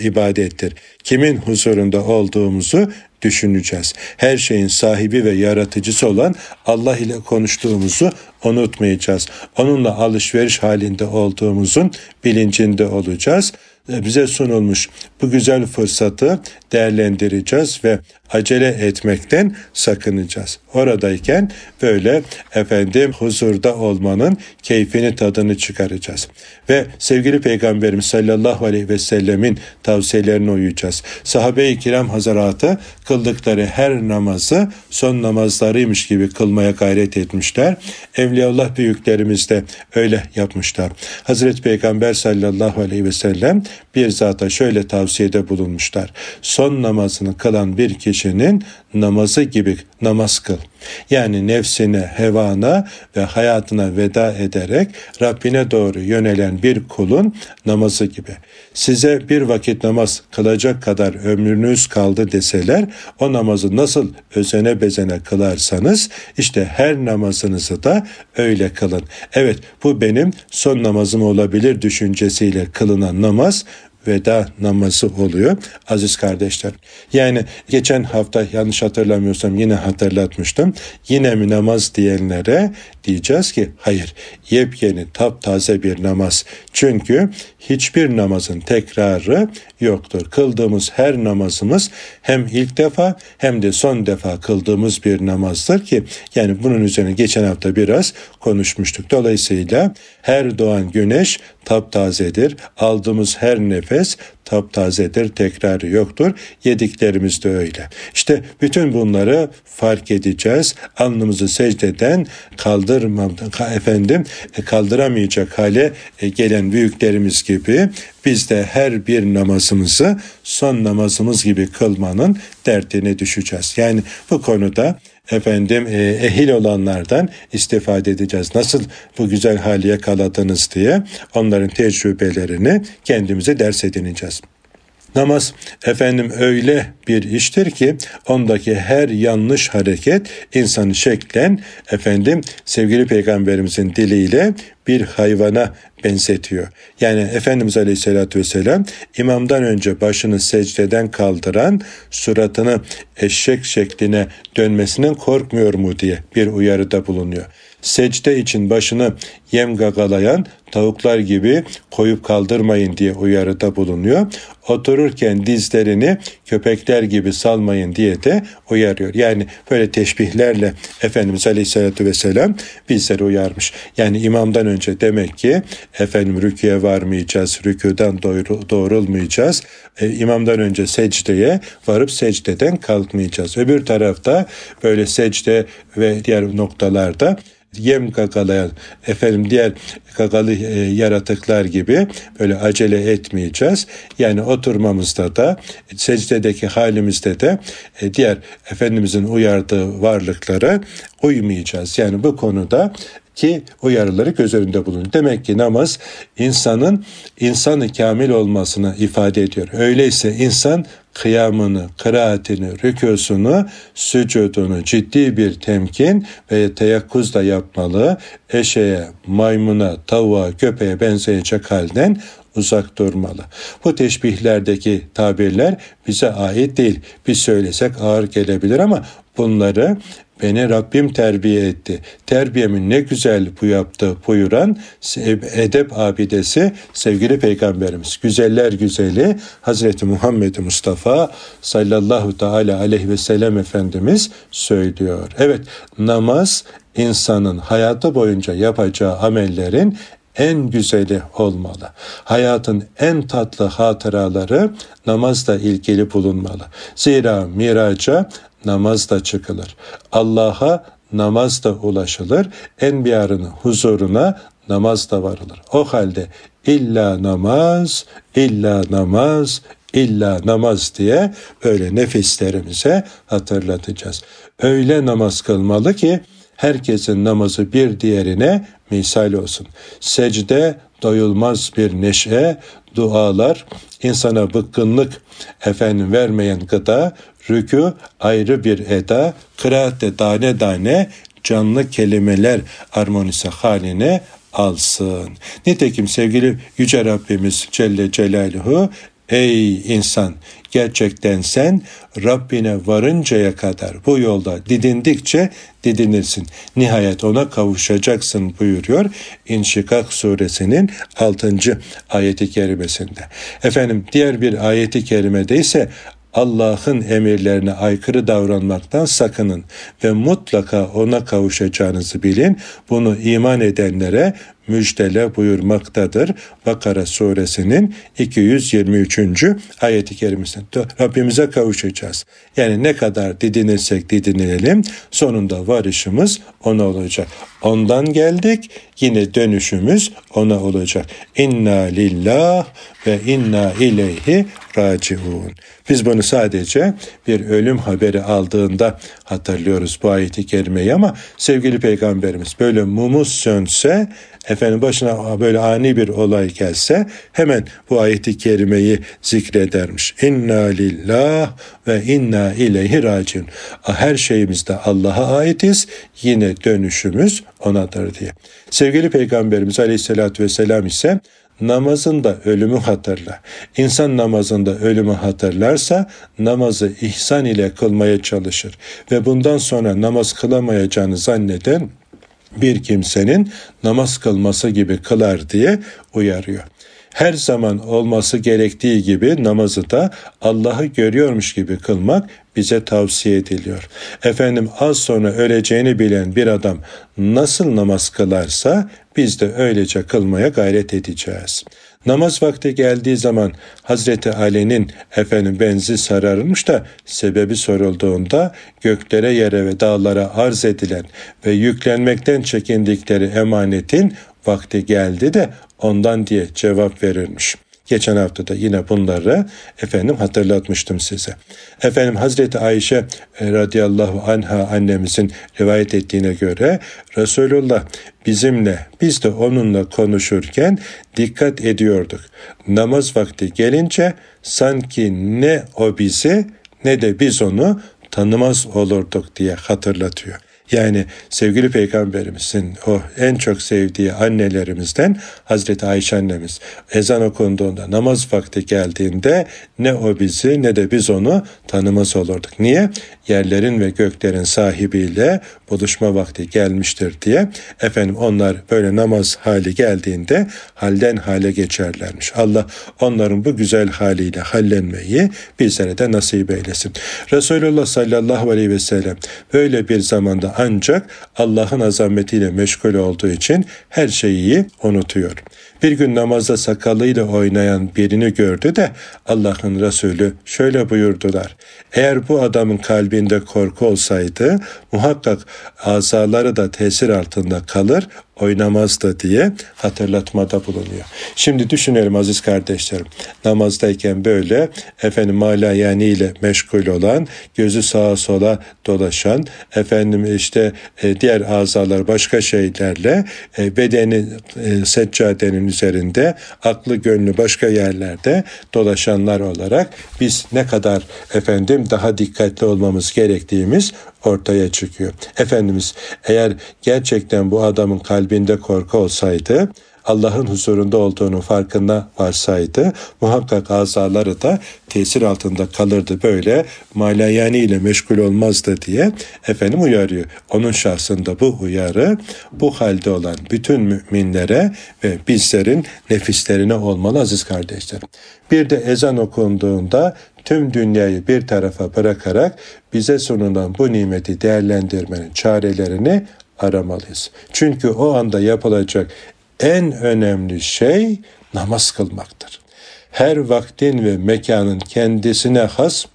ibadettir. 0.00 0.74
Kimin 1.04 1.36
huzurunda 1.36 2.04
olduğumuzu 2.04 2.90
düşüneceğiz. 3.22 3.92
Her 4.16 4.36
şeyin 4.36 4.68
sahibi 4.68 5.24
ve 5.24 5.30
yaratıcısı 5.30 6.08
olan 6.08 6.34
Allah 6.66 6.96
ile 6.96 7.20
konuştuğumuzu 7.20 8.12
unutmayacağız. 8.44 9.26
Onunla 9.56 9.96
alışveriş 9.96 10.62
halinde 10.62 11.04
olduğumuzun 11.04 11.90
bilincinde 12.24 12.86
olacağız. 12.86 13.52
E, 13.92 14.04
bize 14.04 14.26
sunulmuş 14.26 14.88
bu 15.22 15.30
güzel 15.30 15.66
fırsatı 15.66 16.40
değerlendireceğiz 16.72 17.80
ve 17.84 17.98
acele 18.32 18.68
etmekten 18.68 19.56
sakınacağız. 19.72 20.58
Oradayken 20.74 21.50
böyle 21.82 22.22
efendim 22.54 23.12
huzurda 23.12 23.76
olmanın 23.76 24.36
keyfini 24.62 25.16
tadını 25.16 25.56
çıkaracağız. 25.56 26.28
Ve 26.68 26.86
sevgili 26.98 27.40
Peygamberimiz 27.40 28.04
sallallahu 28.04 28.64
aleyhi 28.64 28.88
ve 28.88 28.98
sellemin 28.98 29.58
tavsiyelerine 29.82 30.50
uyacağız. 30.50 31.02
Sahabe-i 31.24 31.78
kiram 31.78 32.08
hazaratı 32.08 32.78
kıldıkları 33.04 33.66
her 33.66 34.08
namazı 34.08 34.68
son 34.90 35.22
namazlarıymış 35.22 36.06
gibi 36.06 36.30
kılmaya 36.30 36.70
gayret 36.70 37.16
etmişler. 37.16 37.76
Evliyaullah 38.16 38.76
büyüklerimiz 38.76 39.50
de 39.50 39.64
öyle 39.94 40.22
yapmışlar. 40.36 40.92
Hazreti 41.22 41.62
Peygamber 41.62 42.14
sallallahu 42.14 42.80
aleyhi 42.80 43.04
ve 43.04 43.12
sellem 43.12 43.62
bir 43.94 44.10
zata 44.10 44.50
şöyle 44.50 44.86
tavsiyede 44.86 45.48
bulunmuşlar. 45.48 46.12
Son 46.42 46.82
namazını 46.82 47.36
kılan 47.36 47.78
bir 47.78 47.94
kişinin 47.94 48.64
namazı 48.94 49.42
gibi 49.42 49.76
namaz 50.02 50.38
kıl. 50.38 50.56
Yani 51.10 51.46
nefsine, 51.46 52.00
hevana 52.00 52.88
ve 53.16 53.20
hayatına 53.20 53.96
veda 53.96 54.32
ederek 54.32 54.88
Rabbine 55.22 55.70
doğru 55.70 56.00
yönelen 56.00 56.62
bir 56.62 56.88
kulun 56.88 57.34
namazı 57.66 58.04
gibi. 58.04 58.32
Size 58.74 59.28
bir 59.28 59.42
vakit 59.42 59.84
namaz 59.84 60.22
kılacak 60.32 60.82
kadar 60.82 61.14
ömrünüz 61.24 61.86
kaldı 61.86 62.32
deseler 62.32 62.84
o 63.18 63.32
namazı 63.32 63.76
nasıl 63.76 64.12
özene 64.34 64.80
bezene 64.80 65.20
kılarsanız 65.20 66.08
işte 66.38 66.64
her 66.64 66.96
namazınızı 66.96 67.82
da 67.82 68.06
öyle 68.36 68.68
kılın. 68.68 69.02
Evet 69.32 69.58
bu 69.84 70.00
benim 70.00 70.30
son 70.50 70.82
namazım 70.82 71.22
olabilir 71.22 71.82
düşüncesiyle 71.82 72.66
kılınan 72.72 73.22
namaz 73.22 73.64
veda 74.06 74.48
namazı 74.60 75.06
oluyor 75.06 75.56
aziz 75.88 76.16
kardeşler. 76.16 76.72
Yani 77.12 77.44
geçen 77.68 78.02
hafta 78.02 78.46
yanlış 78.52 78.82
hatırlamıyorsam 78.82 79.56
yine 79.56 79.74
hatırlatmıştım. 79.74 80.74
Yine 81.08 81.34
mi 81.34 81.48
namaz 81.48 81.92
diyenlere 81.94 82.72
diyeceğiz 83.04 83.52
ki 83.52 83.70
hayır 83.78 84.14
yepyeni 84.50 85.06
taptaze 85.14 85.82
bir 85.82 86.02
namaz. 86.02 86.44
Çünkü 86.72 87.30
hiçbir 87.60 88.16
namazın 88.16 88.60
tekrarı 88.60 89.48
yoktur. 89.80 90.30
Kıldığımız 90.30 90.90
her 90.94 91.24
namazımız 91.24 91.90
hem 92.22 92.46
ilk 92.52 92.76
defa 92.76 93.16
hem 93.38 93.62
de 93.62 93.72
son 93.72 94.06
defa 94.06 94.40
kıldığımız 94.40 95.04
bir 95.04 95.26
namazdır 95.26 95.84
ki 95.84 96.04
yani 96.34 96.62
bunun 96.62 96.84
üzerine 96.84 97.12
geçen 97.12 97.44
hafta 97.44 97.76
biraz 97.76 98.14
konuşmuştuk. 98.40 99.10
Dolayısıyla 99.10 99.94
her 100.22 100.58
doğan 100.58 100.90
güneş 100.90 101.40
taptazedir. 101.64 102.56
Aldığımız 102.76 103.36
her 103.42 103.58
nefes 103.58 104.16
taptazedir, 104.50 105.28
tekrarı 105.28 105.88
yoktur. 105.88 106.32
Yediklerimiz 106.64 107.42
de 107.42 107.48
öyle. 107.50 107.88
İşte 108.14 108.44
bütün 108.60 108.92
bunları 108.92 109.50
fark 109.64 110.10
edeceğiz. 110.10 110.74
Alnımızı 110.96 111.48
secdeden 111.48 112.26
kaldırmam, 112.56 113.32
efendim 113.74 114.24
e, 114.58 114.62
kaldıramayacak 114.62 115.58
hale 115.58 115.92
e, 116.20 116.28
gelen 116.28 116.72
büyüklerimiz 116.72 117.42
gibi 117.42 117.88
biz 118.24 118.50
de 118.50 118.62
her 118.62 119.06
bir 119.06 119.34
namazımızı 119.34 120.16
son 120.44 120.84
namazımız 120.84 121.44
gibi 121.44 121.66
kılmanın 121.66 122.36
derdine 122.66 123.18
düşeceğiz. 123.18 123.74
Yani 123.76 124.02
bu 124.30 124.42
konuda 124.42 124.98
efendim 125.32 125.86
e, 125.86 126.08
ehil 126.08 126.48
olanlardan 126.48 127.28
istifade 127.52 128.10
edeceğiz. 128.10 128.54
Nasıl 128.54 128.82
bu 129.18 129.28
güzel 129.28 129.56
hali 129.56 129.88
yakaladınız 129.88 130.68
diye 130.74 131.02
onların 131.34 131.68
tecrübelerini 131.68 132.82
kendimize 133.04 133.58
ders 133.58 133.84
edineceğiz. 133.84 134.40
Namaz 135.14 135.54
efendim 135.84 136.32
öyle 136.38 136.86
bir 137.08 137.22
iştir 137.22 137.70
ki 137.70 137.96
ondaki 138.28 138.74
her 138.74 139.08
yanlış 139.08 139.68
hareket 139.68 140.26
insanı 140.54 140.94
şeklen 140.94 141.60
efendim 141.90 142.40
sevgili 142.64 143.06
peygamberimizin 143.06 143.94
diliyle 143.94 144.54
bir 144.86 145.00
hayvana 145.00 145.74
benzetiyor. 146.04 146.68
Yani 147.00 147.20
Efendimiz 147.20 147.76
Aleyhisselatü 147.76 148.38
Vesselam 148.38 148.84
imamdan 149.18 149.64
önce 149.64 150.00
başını 150.00 150.40
secdeden 150.40 151.10
kaldıran 151.10 151.80
suratını 152.10 152.80
eşek 153.16 153.64
şekline 153.64 154.26
dönmesinden 154.56 155.14
korkmuyor 155.14 155.74
mu 155.74 155.98
diye 155.98 156.18
bir 156.36 156.46
uyarıda 156.46 157.06
bulunuyor 157.06 157.46
secde 157.82 158.38
için 158.38 158.70
başını 158.70 159.12
yem 159.52 159.76
gagalayan 159.76 160.46
tavuklar 160.70 161.18
gibi 161.18 161.64
koyup 161.90 162.24
kaldırmayın 162.24 162.96
diye 162.96 163.12
uyarıda 163.12 163.76
bulunuyor. 163.76 164.26
Otururken 164.68 165.46
dizlerini 165.46 166.18
köpekler 166.46 167.02
gibi 167.02 167.32
salmayın 167.32 167.94
diye 167.94 168.22
de 168.22 168.42
uyarıyor. 168.70 169.14
Yani 169.14 169.46
böyle 169.70 169.90
teşbihlerle 169.90 170.72
Efendimiz 171.02 171.46
Aleyhisselatü 171.46 172.04
Vesselam 172.04 172.54
bizleri 172.88 173.24
uyarmış. 173.24 173.72
Yani 173.96 174.18
imamdan 174.18 174.66
önce 174.66 175.00
demek 175.00 175.38
ki 175.38 175.62
efendim 175.98 176.42
rüküye 176.42 176.82
varmayacağız, 176.82 177.60
rüküden 177.64 178.22
doğrulmayacağız. 178.70 179.62
E, 180.00 180.10
imamdan 180.10 180.60
önce 180.60 180.86
secdeye 180.86 181.60
varıp 181.86 182.10
secdeden 182.10 182.76
kalkmayacağız. 182.76 183.58
Öbür 183.58 183.86
tarafta 183.86 184.46
böyle 184.82 185.06
secde 185.06 185.66
ve 185.96 186.24
diğer 186.24 186.56
noktalarda 186.56 187.36
yem 187.78 188.10
kakalayan 188.10 188.70
efendim 189.06 189.39
diğer 189.50 189.72
kakalı 190.14 190.52
e, 190.52 190.78
yaratıklar 190.78 191.64
gibi 191.64 192.06
böyle 192.40 192.56
acele 192.56 193.12
etmeyeceğiz. 193.12 193.86
Yani 194.18 194.42
oturmamızda 194.42 195.36
da 195.36 195.56
secdedeki 195.96 196.66
halimizde 196.66 197.40
de 197.40 197.58
e, 198.00 198.14
diğer 198.14 198.38
Efendimizin 198.70 199.24
uyardığı 199.24 200.02
varlıklara 200.02 200.80
uymayacağız. 201.22 201.98
Yani 201.98 202.22
bu 202.22 202.36
konuda 202.36 202.92
ki 203.34 203.62
uyarıları 203.82 204.30
göz 204.30 204.54
önünde 204.54 204.86
bulun. 204.86 205.08
Demek 205.12 205.44
ki 205.44 205.58
namaz 205.58 205.98
insanın 206.38 207.04
insanı 207.40 207.92
kamil 207.92 208.30
olmasını 208.30 208.94
ifade 208.98 209.42
ediyor. 209.42 209.68
Öyleyse 209.72 210.34
insan 210.34 210.84
kıyamını, 211.14 211.86
kıraatini, 211.98 212.68
rükûsunu, 212.82 213.66
sücudunu 213.94 214.84
ciddi 214.84 215.36
bir 215.36 215.54
temkin 215.54 216.26
ve 216.52 216.74
teyakkuzla 216.74 217.42
yapmalı. 217.42 218.18
Eşeğe, 218.50 219.08
maymuna, 219.26 219.96
tavuğa, 220.06 220.52
köpeğe 220.52 221.00
benzeyecek 221.00 221.70
halden 221.70 222.16
uzak 222.56 222.98
durmalı. 222.98 223.42
Bu 223.84 223.94
teşbihlerdeki 223.94 225.02
tabirler 225.14 225.76
bize 226.06 226.32
ait 226.32 226.76
değil. 226.76 227.00
Biz 227.26 227.38
söylesek 227.38 227.92
ağır 228.00 228.24
gelebilir 228.24 228.78
ama 228.78 229.04
bunları 229.36 229.96
Beni 230.42 230.68
Rabbim 230.68 231.12
terbiye 231.12 231.68
etti. 231.68 232.02
Terbiyemi 232.26 232.90
ne 232.90 233.00
güzel 233.00 233.48
bu 233.62 233.66
yaptı 233.66 234.16
buyuran 234.26 234.76
edep 235.54 235.98
abidesi 235.98 236.72
sevgili 236.92 237.38
peygamberimiz. 237.38 238.18
Güzeller 238.22 238.72
güzeli 238.72 239.36
Hazreti 239.60 240.04
Muhammed 240.04 240.56
Mustafa 240.56 241.30
sallallahu 241.62 242.38
teala 242.38 242.78
aleyhi 242.78 243.08
ve 243.08 243.16
sellem 243.16 243.58
Efendimiz 243.58 244.30
söylüyor. 244.50 245.28
Evet 245.38 245.60
namaz 245.98 246.64
insanın 246.96 247.58
hayatı 247.58 248.14
boyunca 248.14 248.54
yapacağı 248.54 249.18
amellerin 249.18 249.98
en 250.36 250.70
güzeli 250.70 251.22
olmalı. 251.38 251.90
Hayatın 252.24 252.84
en 252.98 253.26
tatlı 253.26 253.64
hatıraları 253.64 254.70
namazla 255.06 255.56
ilgili 255.56 256.12
bulunmalı. 256.12 256.62
Zira 256.96 257.44
miraca 257.44 258.28
namazla 258.64 259.22
çıkılır. 259.22 259.76
Allah'a 260.12 260.84
namazla 261.12 261.70
ulaşılır. 261.70 262.48
Enbiyanın 262.80 263.44
huzuruna 263.44 264.40
namazla 264.68 265.22
varılır. 265.22 265.62
O 265.72 265.84
halde 265.84 266.26
illa 266.66 267.22
namaz, 267.22 268.04
illa 268.36 268.82
namaz, 268.90 269.62
illa 269.92 270.40
namaz 270.44 270.92
diye 270.98 271.34
böyle 271.64 271.94
nefislerimize 271.94 273.04
hatırlatacağız. 273.26 274.22
Öyle 274.62 275.06
namaz 275.06 275.40
kılmalı 275.40 275.94
ki 275.94 276.20
herkesin 276.56 277.24
namazı 277.24 277.72
bir 277.72 278.00
diğerine 278.00 278.68
misal 278.90 279.32
olsun. 279.32 279.66
Secde 280.00 280.78
doyulmaz 281.02 281.70
bir 281.76 282.02
neşe, 282.02 282.58
dualar, 282.94 283.66
insana 284.02 284.54
bıkkınlık 284.54 285.12
efendim 285.66 286.12
vermeyen 286.12 286.66
gıda, 286.66 287.12
rükû 287.50 287.94
ayrı 288.20 288.64
bir 288.64 288.78
eda, 288.78 289.34
kıraatte 289.56 290.16
tane 290.16 290.58
tane 290.58 291.08
canlı 291.44 291.90
kelimeler 291.90 292.60
armonisi 292.92 293.48
haline 293.48 294.20
alsın. 294.52 295.28
Nitekim 295.66 296.08
sevgili 296.08 296.58
Yüce 296.78 297.04
Rabbimiz 297.04 297.68
Celle 297.72 298.12
Celaluhu 298.12 298.90
Ey 299.30 299.94
insan 299.94 300.34
gerçekten 300.70 301.40
sen 301.40 301.82
Rabbine 302.24 302.86
varıncaya 302.86 303.56
kadar 303.56 304.06
bu 304.06 304.18
yolda 304.18 304.66
didindikçe 304.66 305.50
didinirsin. 305.84 306.46
Nihayet 306.76 307.24
ona 307.24 307.50
kavuşacaksın 307.50 308.54
buyuruyor 308.60 309.06
İnşikak 309.48 310.12
suresinin 310.12 310.90
6. 311.16 311.80
ayeti 312.10 312.50
kerimesinde. 312.50 313.20
Efendim 313.62 314.04
diğer 314.12 314.40
bir 314.40 314.68
ayeti 314.68 315.04
kerimede 315.04 315.56
ise 315.56 315.88
Allah'ın 316.34 317.00
emirlerine 317.00 317.72
aykırı 317.72 318.26
davranmaktan 318.26 319.04
sakının 319.04 319.64
ve 320.04 320.12
mutlaka 320.12 320.84
ona 320.86 321.24
kavuşacağınızı 321.24 322.22
bilin. 322.22 322.58
Bunu 322.90 323.16
iman 323.16 323.60
edenlere 323.60 324.34
müjdele 324.68 325.36
buyurmaktadır. 325.36 326.30
Bakara 326.66 327.06
suresinin 327.06 327.94
223. 328.18 329.44
ayeti 329.80 330.16
kerimesinde. 330.16 330.66
Rabbimize 331.00 331.50
kavuşacağız. 331.50 332.24
Yani 332.56 332.82
ne 332.82 332.96
kadar 332.96 333.40
didinirsek 333.40 334.10
didinilelim 334.10 334.82
sonunda 335.10 335.66
varışımız 335.66 336.40
ona 336.64 336.84
olacak. 336.84 337.28
Ondan 337.62 338.12
geldik 338.12 338.70
yine 339.00 339.34
dönüşümüz 339.34 340.12
ona 340.34 340.60
olacak. 340.60 341.06
İnna 341.36 341.80
lillah 341.80 342.66
ve 343.06 343.18
inna 343.26 343.72
ileyhi 343.72 344.46
raciun. 344.78 345.52
Biz 345.88 346.06
bunu 346.06 346.22
sadece 346.22 346.94
bir 347.26 347.40
ölüm 347.40 347.78
haberi 347.78 348.22
aldığında 348.22 349.00
hatırlıyoruz 349.30 349.98
bu 350.02 350.10
ayeti 350.10 350.46
kerimeyi 350.46 350.94
ama 350.94 351.14
sevgili 351.36 351.80
peygamberimiz 351.80 352.56
böyle 352.60 352.84
mumuz 352.84 353.28
sönse 353.28 354.08
efendim 354.48 354.82
başına 354.82 355.40
böyle 355.40 355.58
ani 355.58 355.96
bir 355.96 356.08
olay 356.08 356.48
gelse 356.48 357.06
hemen 357.32 357.64
bu 357.90 358.00
ayeti 358.00 358.38
kerimeyi 358.38 358.98
zikredermiş. 359.22 360.14
İnna 360.22 360.60
lillah 360.60 361.52
ve 361.86 362.02
inna 362.02 362.52
ileyhi 362.52 363.02
raciun. 363.02 363.46
Her 363.82 364.16
şeyimizde 364.16 364.76
Allah'a 364.76 365.36
aitiz. 365.36 365.86
Yine 366.22 366.56
dönüşümüz 366.64 367.44
onadır 367.60 368.14
diye. 368.14 368.30
Sevgili 368.70 369.10
Peygamberimiz 369.10 369.80
Aleyhisselatü 369.80 370.42
Vesselam 370.42 370.86
ise 370.86 371.20
namazında 371.60 372.36
ölümü 372.44 372.78
hatırla. 372.78 373.40
İnsan 373.76 374.16
namazında 374.16 374.78
ölümü 374.78 375.12
hatırlarsa 375.12 376.10
namazı 376.38 376.92
ihsan 377.00 377.44
ile 377.44 377.70
kılmaya 377.70 378.22
çalışır 378.22 378.78
ve 379.10 379.24
bundan 379.24 379.58
sonra 379.58 380.00
namaz 380.00 380.32
kılamayacağını 380.32 381.16
zanneden 381.16 381.88
bir 382.56 382.82
kimsenin 382.82 383.52
namaz 383.84 384.18
kılması 384.18 384.68
gibi 384.70 384.98
kılar 384.98 385.50
diye 385.50 385.78
uyarıyor. 386.14 386.64
Her 387.14 387.32
zaman 387.32 387.88
olması 387.88 388.38
gerektiği 388.38 389.02
gibi 389.02 389.44
namazı 389.44 389.90
da 389.90 390.10
Allah'ı 390.40 390.86
görüyormuş 390.86 391.54
gibi 391.54 391.78
kılmak 391.78 392.30
bize 392.56 392.84
tavsiye 392.84 393.36
ediliyor. 393.36 393.88
Efendim 394.24 394.70
az 394.78 394.98
sonra 394.98 395.32
öleceğini 395.32 395.98
bilen 395.98 396.36
bir 396.36 396.46
adam 396.46 396.78
nasıl 397.18 397.76
namaz 397.76 398.08
kılarsa 398.08 398.90
biz 399.16 399.40
de 399.40 399.54
öylece 399.54 400.02
kılmaya 400.02 400.48
gayret 400.48 400.94
edeceğiz. 400.94 401.64
Namaz 402.06 402.42
vakti 402.42 402.74
geldiği 402.74 403.16
zaman 403.16 403.52
Hazreti 403.82 404.32
Ali'nin 404.32 404.90
efendim 405.16 405.56
benzi 405.60 405.98
sararılmış 405.98 406.68
da 406.68 406.86
sebebi 407.04 407.56
sorulduğunda 407.56 408.54
göklere 408.80 409.32
yere 409.32 409.66
ve 409.66 409.80
dağlara 409.80 410.34
arz 410.34 410.64
edilen 410.64 411.04
ve 411.46 411.50
yüklenmekten 411.50 412.42
çekindikleri 412.42 413.24
emanetin 413.24 414.14
vakti 414.46 414.86
geldi 414.86 415.34
de 415.34 415.50
ondan 415.78 416.26
diye 416.26 416.46
cevap 416.54 417.02
verilmiş. 417.02 417.56
Geçen 417.90 418.16
hafta 418.16 418.46
da 418.46 418.54
yine 418.54 418.88
bunları 418.88 419.46
efendim 419.82 420.16
hatırlatmıştım 420.16 421.00
size. 421.00 421.36
Efendim 421.82 422.16
Hazreti 422.16 422.58
Ayşe 422.58 423.04
e, 423.40 423.52
radıyallahu 423.52 424.30
anha 424.32 424.68
annemizin 424.72 425.32
rivayet 425.60 425.94
ettiğine 425.94 426.32
göre 426.32 426.78
Resulullah 427.16 427.84
bizimle 428.26 428.86
biz 429.00 429.22
de 429.22 429.28
onunla 429.28 429.88
konuşurken 429.88 430.78
dikkat 431.16 431.64
ediyorduk. 431.64 432.20
Namaz 432.68 433.16
vakti 433.16 433.52
gelince 433.52 434.14
sanki 434.42 435.40
ne 435.40 435.62
o 435.76 435.98
bizi 435.98 436.46
ne 436.84 437.00
de 437.00 437.20
biz 437.20 437.42
onu 437.42 437.80
tanımaz 438.10 438.66
olurduk 438.66 439.36
diye 439.36 439.54
hatırlatıyor. 439.54 440.49
Yani 440.72 441.04
sevgili 441.30 441.70
peygamberimizin 441.70 442.74
o 442.86 443.00
en 443.16 443.34
çok 443.34 443.62
sevdiği 443.62 444.12
annelerimizden 444.12 445.16
Hazreti 445.44 445.86
Ayşe 445.86 446.16
annemiz 446.16 446.60
ezan 446.92 447.22
okunduğunda 447.22 447.90
namaz 447.90 448.32
vakti 448.32 448.66
geldiğinde 448.66 449.46
ne 449.78 449.94
o 449.94 450.18
bizi 450.18 450.62
ne 450.62 450.76
de 450.76 450.90
biz 450.90 451.10
onu 451.10 451.42
tanımaz 451.68 452.16
olurduk. 452.16 452.60
Niye? 452.60 452.90
Yerlerin 453.28 453.80
ve 453.80 453.90
göklerin 453.90 454.44
sahibiyle 454.44 455.40
buluşma 455.70 456.14
vakti 456.14 456.50
gelmiştir 456.50 457.14
diye 457.22 457.48
efendim 457.80 458.16
onlar 458.16 458.56
böyle 458.70 458.96
namaz 458.96 459.38
hali 459.40 459.74
geldiğinde 459.74 460.46
halden 460.74 461.16
hale 461.16 461.50
geçerlermiş. 461.50 462.32
Allah 462.36 462.66
onların 463.00 463.44
bu 463.44 463.56
güzel 463.56 463.88
haliyle 463.88 464.40
hallenmeyi 464.40 465.30
bizlere 465.60 465.98
de 465.98 466.12
nasip 466.12 466.50
eylesin. 466.50 466.92
Resulullah 467.32 467.86
sallallahu 467.86 468.50
aleyhi 468.50 468.70
ve 468.70 468.78
sellem 468.78 469.16
böyle 469.52 469.88
bir 469.88 470.00
zamanda 470.00 470.58
ancak 470.60 471.10
Allah'ın 471.36 471.80
azametiyle 471.80 472.50
meşgul 472.50 472.94
olduğu 472.94 473.28
için 473.28 473.66
her 473.88 474.08
şeyi 474.08 474.66
unutuyor. 474.82 475.32
Bir 475.82 475.92
gün 475.92 476.14
namazda 476.14 476.56
sakalıyla 476.56 477.24
oynayan 477.24 477.90
birini 477.96 478.34
gördü 478.34 478.76
de 478.76 478.90
Allah'ın 479.26 479.80
Resulü 479.80 480.32
şöyle 480.44 480.90
buyurdular. 480.90 481.56
Eğer 481.92 482.28
bu 482.28 482.42
adamın 482.42 482.76
kalbinde 482.76 483.40
korku 483.40 483.86
olsaydı 483.86 484.60
muhakkak 484.92 485.38
azaları 485.84 486.56
da 486.56 486.70
tesir 486.70 487.08
altında 487.08 487.60
kalır, 487.66 488.08
oynamazdı 488.40 489.20
diye 489.20 489.52
hatırlatmada 489.76 490.66
bulunuyor. 490.66 491.04
Şimdi 491.36 491.70
düşünelim 491.70 492.16
aziz 492.16 492.40
kardeşlerim. 492.40 493.06
Namazdayken 493.44 494.24
böyle 494.24 494.68
efendim 495.02 495.34
mala 495.34 495.72
yani 495.72 496.04
ile 496.04 496.32
meşgul 496.42 496.86
olan, 496.86 497.26
gözü 497.54 497.82
sağa 497.82 498.16
sola 498.16 498.58
dolaşan, 498.86 499.44
efendim 499.76 500.36
işte 500.36 500.72
e, 501.02 501.20
diğer 501.20 501.40
azalar 501.40 502.08
başka 502.08 502.40
şeylerle 502.40 503.24
e, 503.58 503.76
bedeni 503.76 504.24
e, 504.64 504.84
seccadenin 504.84 505.68
üzerinde, 505.68 506.34
aklı 506.62 506.96
gönlü 506.96 507.36
başka 507.38 507.66
yerlerde 507.66 508.44
dolaşanlar 508.74 509.40
olarak 509.40 509.90
biz 510.20 510.46
ne 510.52 510.66
kadar 510.66 511.02
efendim 511.34 511.84
daha 511.90 512.18
dikkatli 512.18 512.66
olmamız 512.66 513.12
gerektiğimiz 513.12 513.92
ortaya 514.24 514.72
çıkıyor. 514.72 515.12
Efendimiz 515.38 515.94
eğer 516.24 516.52
gerçekten 516.82 517.50
bu 517.50 517.62
adamın 517.62 517.98
kalbinde 517.98 518.56
korku 518.56 518.98
olsaydı 518.98 519.70
Allah'ın 520.04 520.46
huzurunda 520.46 520.96
olduğunu 520.96 521.40
farkında 521.40 522.08
varsaydı 522.18 522.92
muhakkak 523.20 523.70
azaları 523.70 524.42
da 524.42 524.58
tesir 524.88 525.22
altında 525.22 525.66
kalırdı 525.66 526.22
böyle 526.22 526.64
malayani 526.94 527.58
ile 527.58 527.78
meşgul 527.78 528.18
olmazdı 528.18 528.82
diye 528.82 529.12
efendim 529.48 529.82
uyarıyor. 529.82 530.24
Onun 530.50 530.72
şahsında 530.72 531.40
bu 531.40 531.56
uyarı 531.60 532.18
bu 532.52 532.70
halde 532.70 533.10
olan 533.10 533.36
bütün 533.50 533.80
müminlere 533.80 534.72
ve 535.04 535.18
bizlerin 535.28 535.86
nefislerine 536.10 536.74
olmalı 536.74 537.20
aziz 537.20 537.44
kardeşlerim. 537.44 538.08
Bir 538.50 538.70
de 538.70 538.76
ezan 538.76 539.16
okunduğunda 539.16 540.16
tüm 540.44 540.72
dünyayı 540.72 541.26
bir 541.26 541.46
tarafa 541.46 541.96
bırakarak 541.96 542.58
bize 542.92 543.18
sunulan 543.18 543.74
bu 543.78 543.92
nimeti 543.92 544.40
değerlendirmenin 544.40 545.30
çarelerini 545.30 546.26
aramalıyız. 546.58 547.30
Çünkü 547.52 547.88
o 547.88 548.14
anda 548.14 548.40
yapılacak 548.40 549.10
en 549.60 549.92
önemli 549.92 550.60
şey 550.60 551.20
namaz 551.54 551.90
kılmaktır. 551.90 552.60
Her 553.10 553.36
vaktin 553.36 554.04
ve 554.04 554.16
mekanın 554.16 554.78
kendisine 554.78 555.60
has 555.60 556.06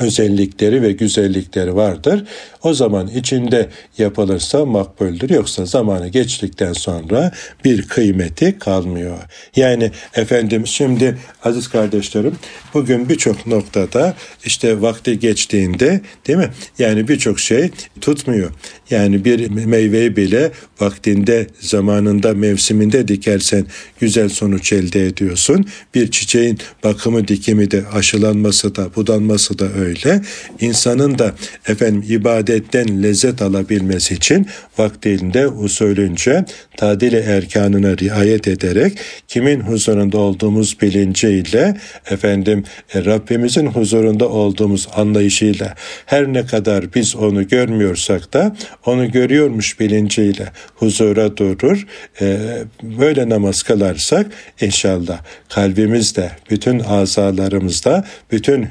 özellikleri 0.00 0.82
ve 0.82 0.92
güzellikleri 0.92 1.76
vardır. 1.76 2.24
O 2.62 2.74
zaman 2.74 3.08
içinde 3.08 3.68
yapılırsa 3.98 4.64
makbuldür 4.64 5.30
yoksa 5.30 5.66
zamanı 5.66 6.08
geçtikten 6.08 6.72
sonra 6.72 7.32
bir 7.64 7.82
kıymeti 7.82 8.58
kalmıyor. 8.58 9.18
Yani 9.56 9.90
efendim 10.14 10.66
şimdi 10.66 11.18
aziz 11.44 11.68
kardeşlerim 11.68 12.34
bugün 12.74 13.08
birçok 13.08 13.46
noktada 13.46 14.14
işte 14.44 14.82
vakti 14.82 15.18
geçtiğinde 15.18 16.00
değil 16.26 16.38
mi? 16.38 16.50
Yani 16.78 17.08
birçok 17.08 17.40
şey 17.40 17.70
tutmuyor. 18.00 18.50
Yani 18.90 19.24
bir 19.24 19.50
meyveyi 19.50 20.16
bile 20.16 20.52
vaktinde, 20.80 21.46
zamanında, 21.60 22.34
mevsiminde 22.34 23.08
dikersen 23.08 23.66
güzel 24.00 24.28
sonuç 24.28 24.72
elde 24.72 25.06
ediyorsun. 25.06 25.66
Bir 25.94 26.10
çiçeğin 26.10 26.58
bakımı, 26.84 27.28
dikimi 27.28 27.70
de 27.70 27.84
aşılanması 27.92 28.76
da, 28.76 28.94
budanması 28.96 29.58
da 29.58 29.72
öyle. 29.72 29.85
İnsanın 30.60 31.18
da 31.18 31.32
efendim 31.68 32.04
ibadetten 32.08 33.02
lezzet 33.02 33.42
alabilmesi 33.42 34.14
için 34.14 34.46
vaktinde 34.78 35.48
usulünce 35.48 36.44
tadile 36.76 37.20
erkanına 37.20 37.96
riayet 37.96 38.48
ederek 38.48 38.98
kimin 39.28 39.60
huzurunda 39.60 40.18
olduğumuz 40.18 40.80
bilinciyle 40.80 41.76
efendim 42.10 42.64
e, 42.94 43.04
Rabbimizin 43.04 43.66
huzurunda 43.66 44.28
olduğumuz 44.28 44.88
anlayışıyla 44.96 45.74
her 46.06 46.26
ne 46.26 46.46
kadar 46.46 46.94
biz 46.94 47.16
onu 47.16 47.48
görmüyorsak 47.48 48.32
da 48.32 48.56
onu 48.86 49.10
görüyormuş 49.10 49.80
bilinciyle 49.80 50.52
huzura 50.74 51.36
durur. 51.36 51.86
E, 52.20 52.38
böyle 52.82 53.28
namaz 53.28 53.62
kılarsak 53.62 54.26
inşallah 54.60 55.20
kalbimizde, 55.48 56.30
bütün 56.50 56.78
azalarımızda, 56.78 58.04
bütün 58.32 58.62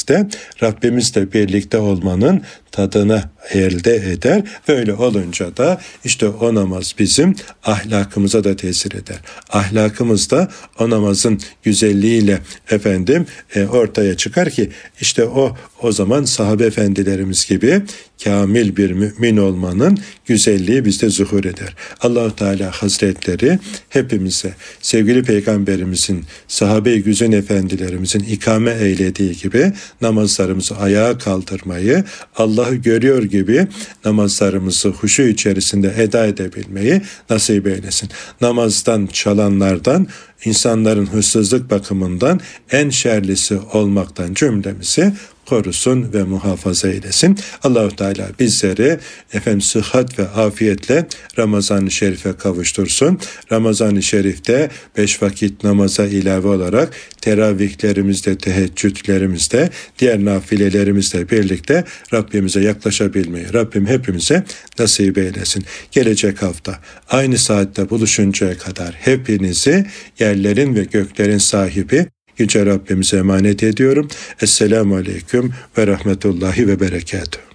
hücrelerimizde 0.00 0.26
Rabbimizle 0.62 1.32
birlikte 1.32 1.78
olmanın 1.78 2.42
tadını 2.72 3.22
elde 3.50 3.96
eder. 3.96 4.42
Böyle 4.68 4.94
olunca 4.94 5.56
da 5.56 5.80
işte 6.04 6.28
o 6.28 6.54
namaz 6.54 6.94
bizim 6.98 7.34
ahlakımıza 7.64 8.44
da 8.44 8.56
tesir 8.56 8.92
eder. 8.92 9.18
Ahlakımız 9.50 10.30
da 10.30 10.48
o 10.78 10.90
namazın 10.90 11.40
güzelliğiyle 11.62 12.38
efendim 12.70 13.26
e, 13.54 13.66
ortaya 13.66 14.16
çıkar 14.16 14.50
ki 14.50 14.70
işte 15.00 15.24
o 15.24 15.56
o 15.82 15.92
zaman 15.92 16.24
sahabe 16.24 16.64
efendilerimiz 16.64 17.46
gibi 17.46 17.82
kamil 18.24 18.76
bir 18.76 18.90
mümin 18.90 19.36
olmanın 19.36 19.98
güzelliği 20.26 20.84
bizde 20.84 21.08
zuhur 21.08 21.44
eder. 21.44 21.74
Allahu 22.00 22.36
Teala 22.36 22.70
Hazretleri 22.70 23.58
hepimize 23.88 24.54
sevgili 24.80 25.22
peygamberimizin 25.22 26.24
sahabe-i 26.48 27.34
efendilerimizin 27.34 28.20
ikame 28.20 28.70
eylediği 28.70 29.36
gibi 29.36 29.72
namazlarımızı 30.00 30.76
ayağa 30.76 31.18
kaldırmayı 31.18 32.04
Allah'ı 32.36 32.74
görüyor 32.74 33.22
gibi 33.30 33.66
namazlarımızı 34.04 34.88
huşu 34.88 35.22
içerisinde 35.22 35.94
eda 35.98 36.26
edebilmeyi 36.26 37.02
nasip 37.30 37.66
eylesin. 37.66 38.08
Namazdan 38.40 39.06
çalanlardan 39.06 40.06
insanların 40.44 41.06
hırsızlık 41.06 41.70
bakımından 41.70 42.40
en 42.72 42.90
şerlisi 42.90 43.58
olmaktan 43.72 44.34
cümlemizi 44.34 45.12
korusun 45.50 46.12
ve 46.12 46.22
muhafaza 46.22 46.88
eylesin. 46.88 47.38
Allahu 47.62 47.96
Teala 47.96 48.28
bizleri 48.40 48.98
efendim 49.32 49.60
sıhhat 49.60 50.18
ve 50.18 50.28
afiyetle 50.28 51.06
Ramazan-ı 51.38 51.90
Şerif'e 51.90 52.32
kavuştursun. 52.32 53.18
Ramazan-ı 53.52 54.02
Şerif'te 54.02 54.70
beş 54.96 55.22
vakit 55.22 55.64
namaza 55.64 56.06
ilave 56.06 56.48
olarak 56.48 56.92
teravihlerimizde, 57.20 58.38
teheccüdlerimizde, 58.38 59.70
diğer 59.98 60.24
nafilelerimizle 60.24 61.30
birlikte 61.30 61.84
Rabbimize 62.12 62.60
yaklaşabilmeyi 62.60 63.52
Rabbim 63.52 63.86
hepimize 63.86 64.44
nasip 64.78 65.18
eylesin. 65.18 65.64
Gelecek 65.92 66.42
hafta 66.42 66.78
aynı 67.08 67.38
saatte 67.38 67.90
buluşuncaya 67.90 68.58
kadar 68.58 68.94
hepinizi 68.94 69.86
yerlerin 70.30 70.74
ve 70.74 70.84
göklerin 70.84 71.38
sahibi 71.38 72.06
Yüce 72.38 72.66
Rabbimize 72.66 73.16
emanet 73.16 73.62
ediyorum. 73.62 74.08
Esselamu 74.42 74.96
Aleyküm 74.96 75.52
ve 75.78 75.86
Rahmetullahi 75.86 76.68
ve 76.68 76.80
Berekatuhu. 76.80 77.49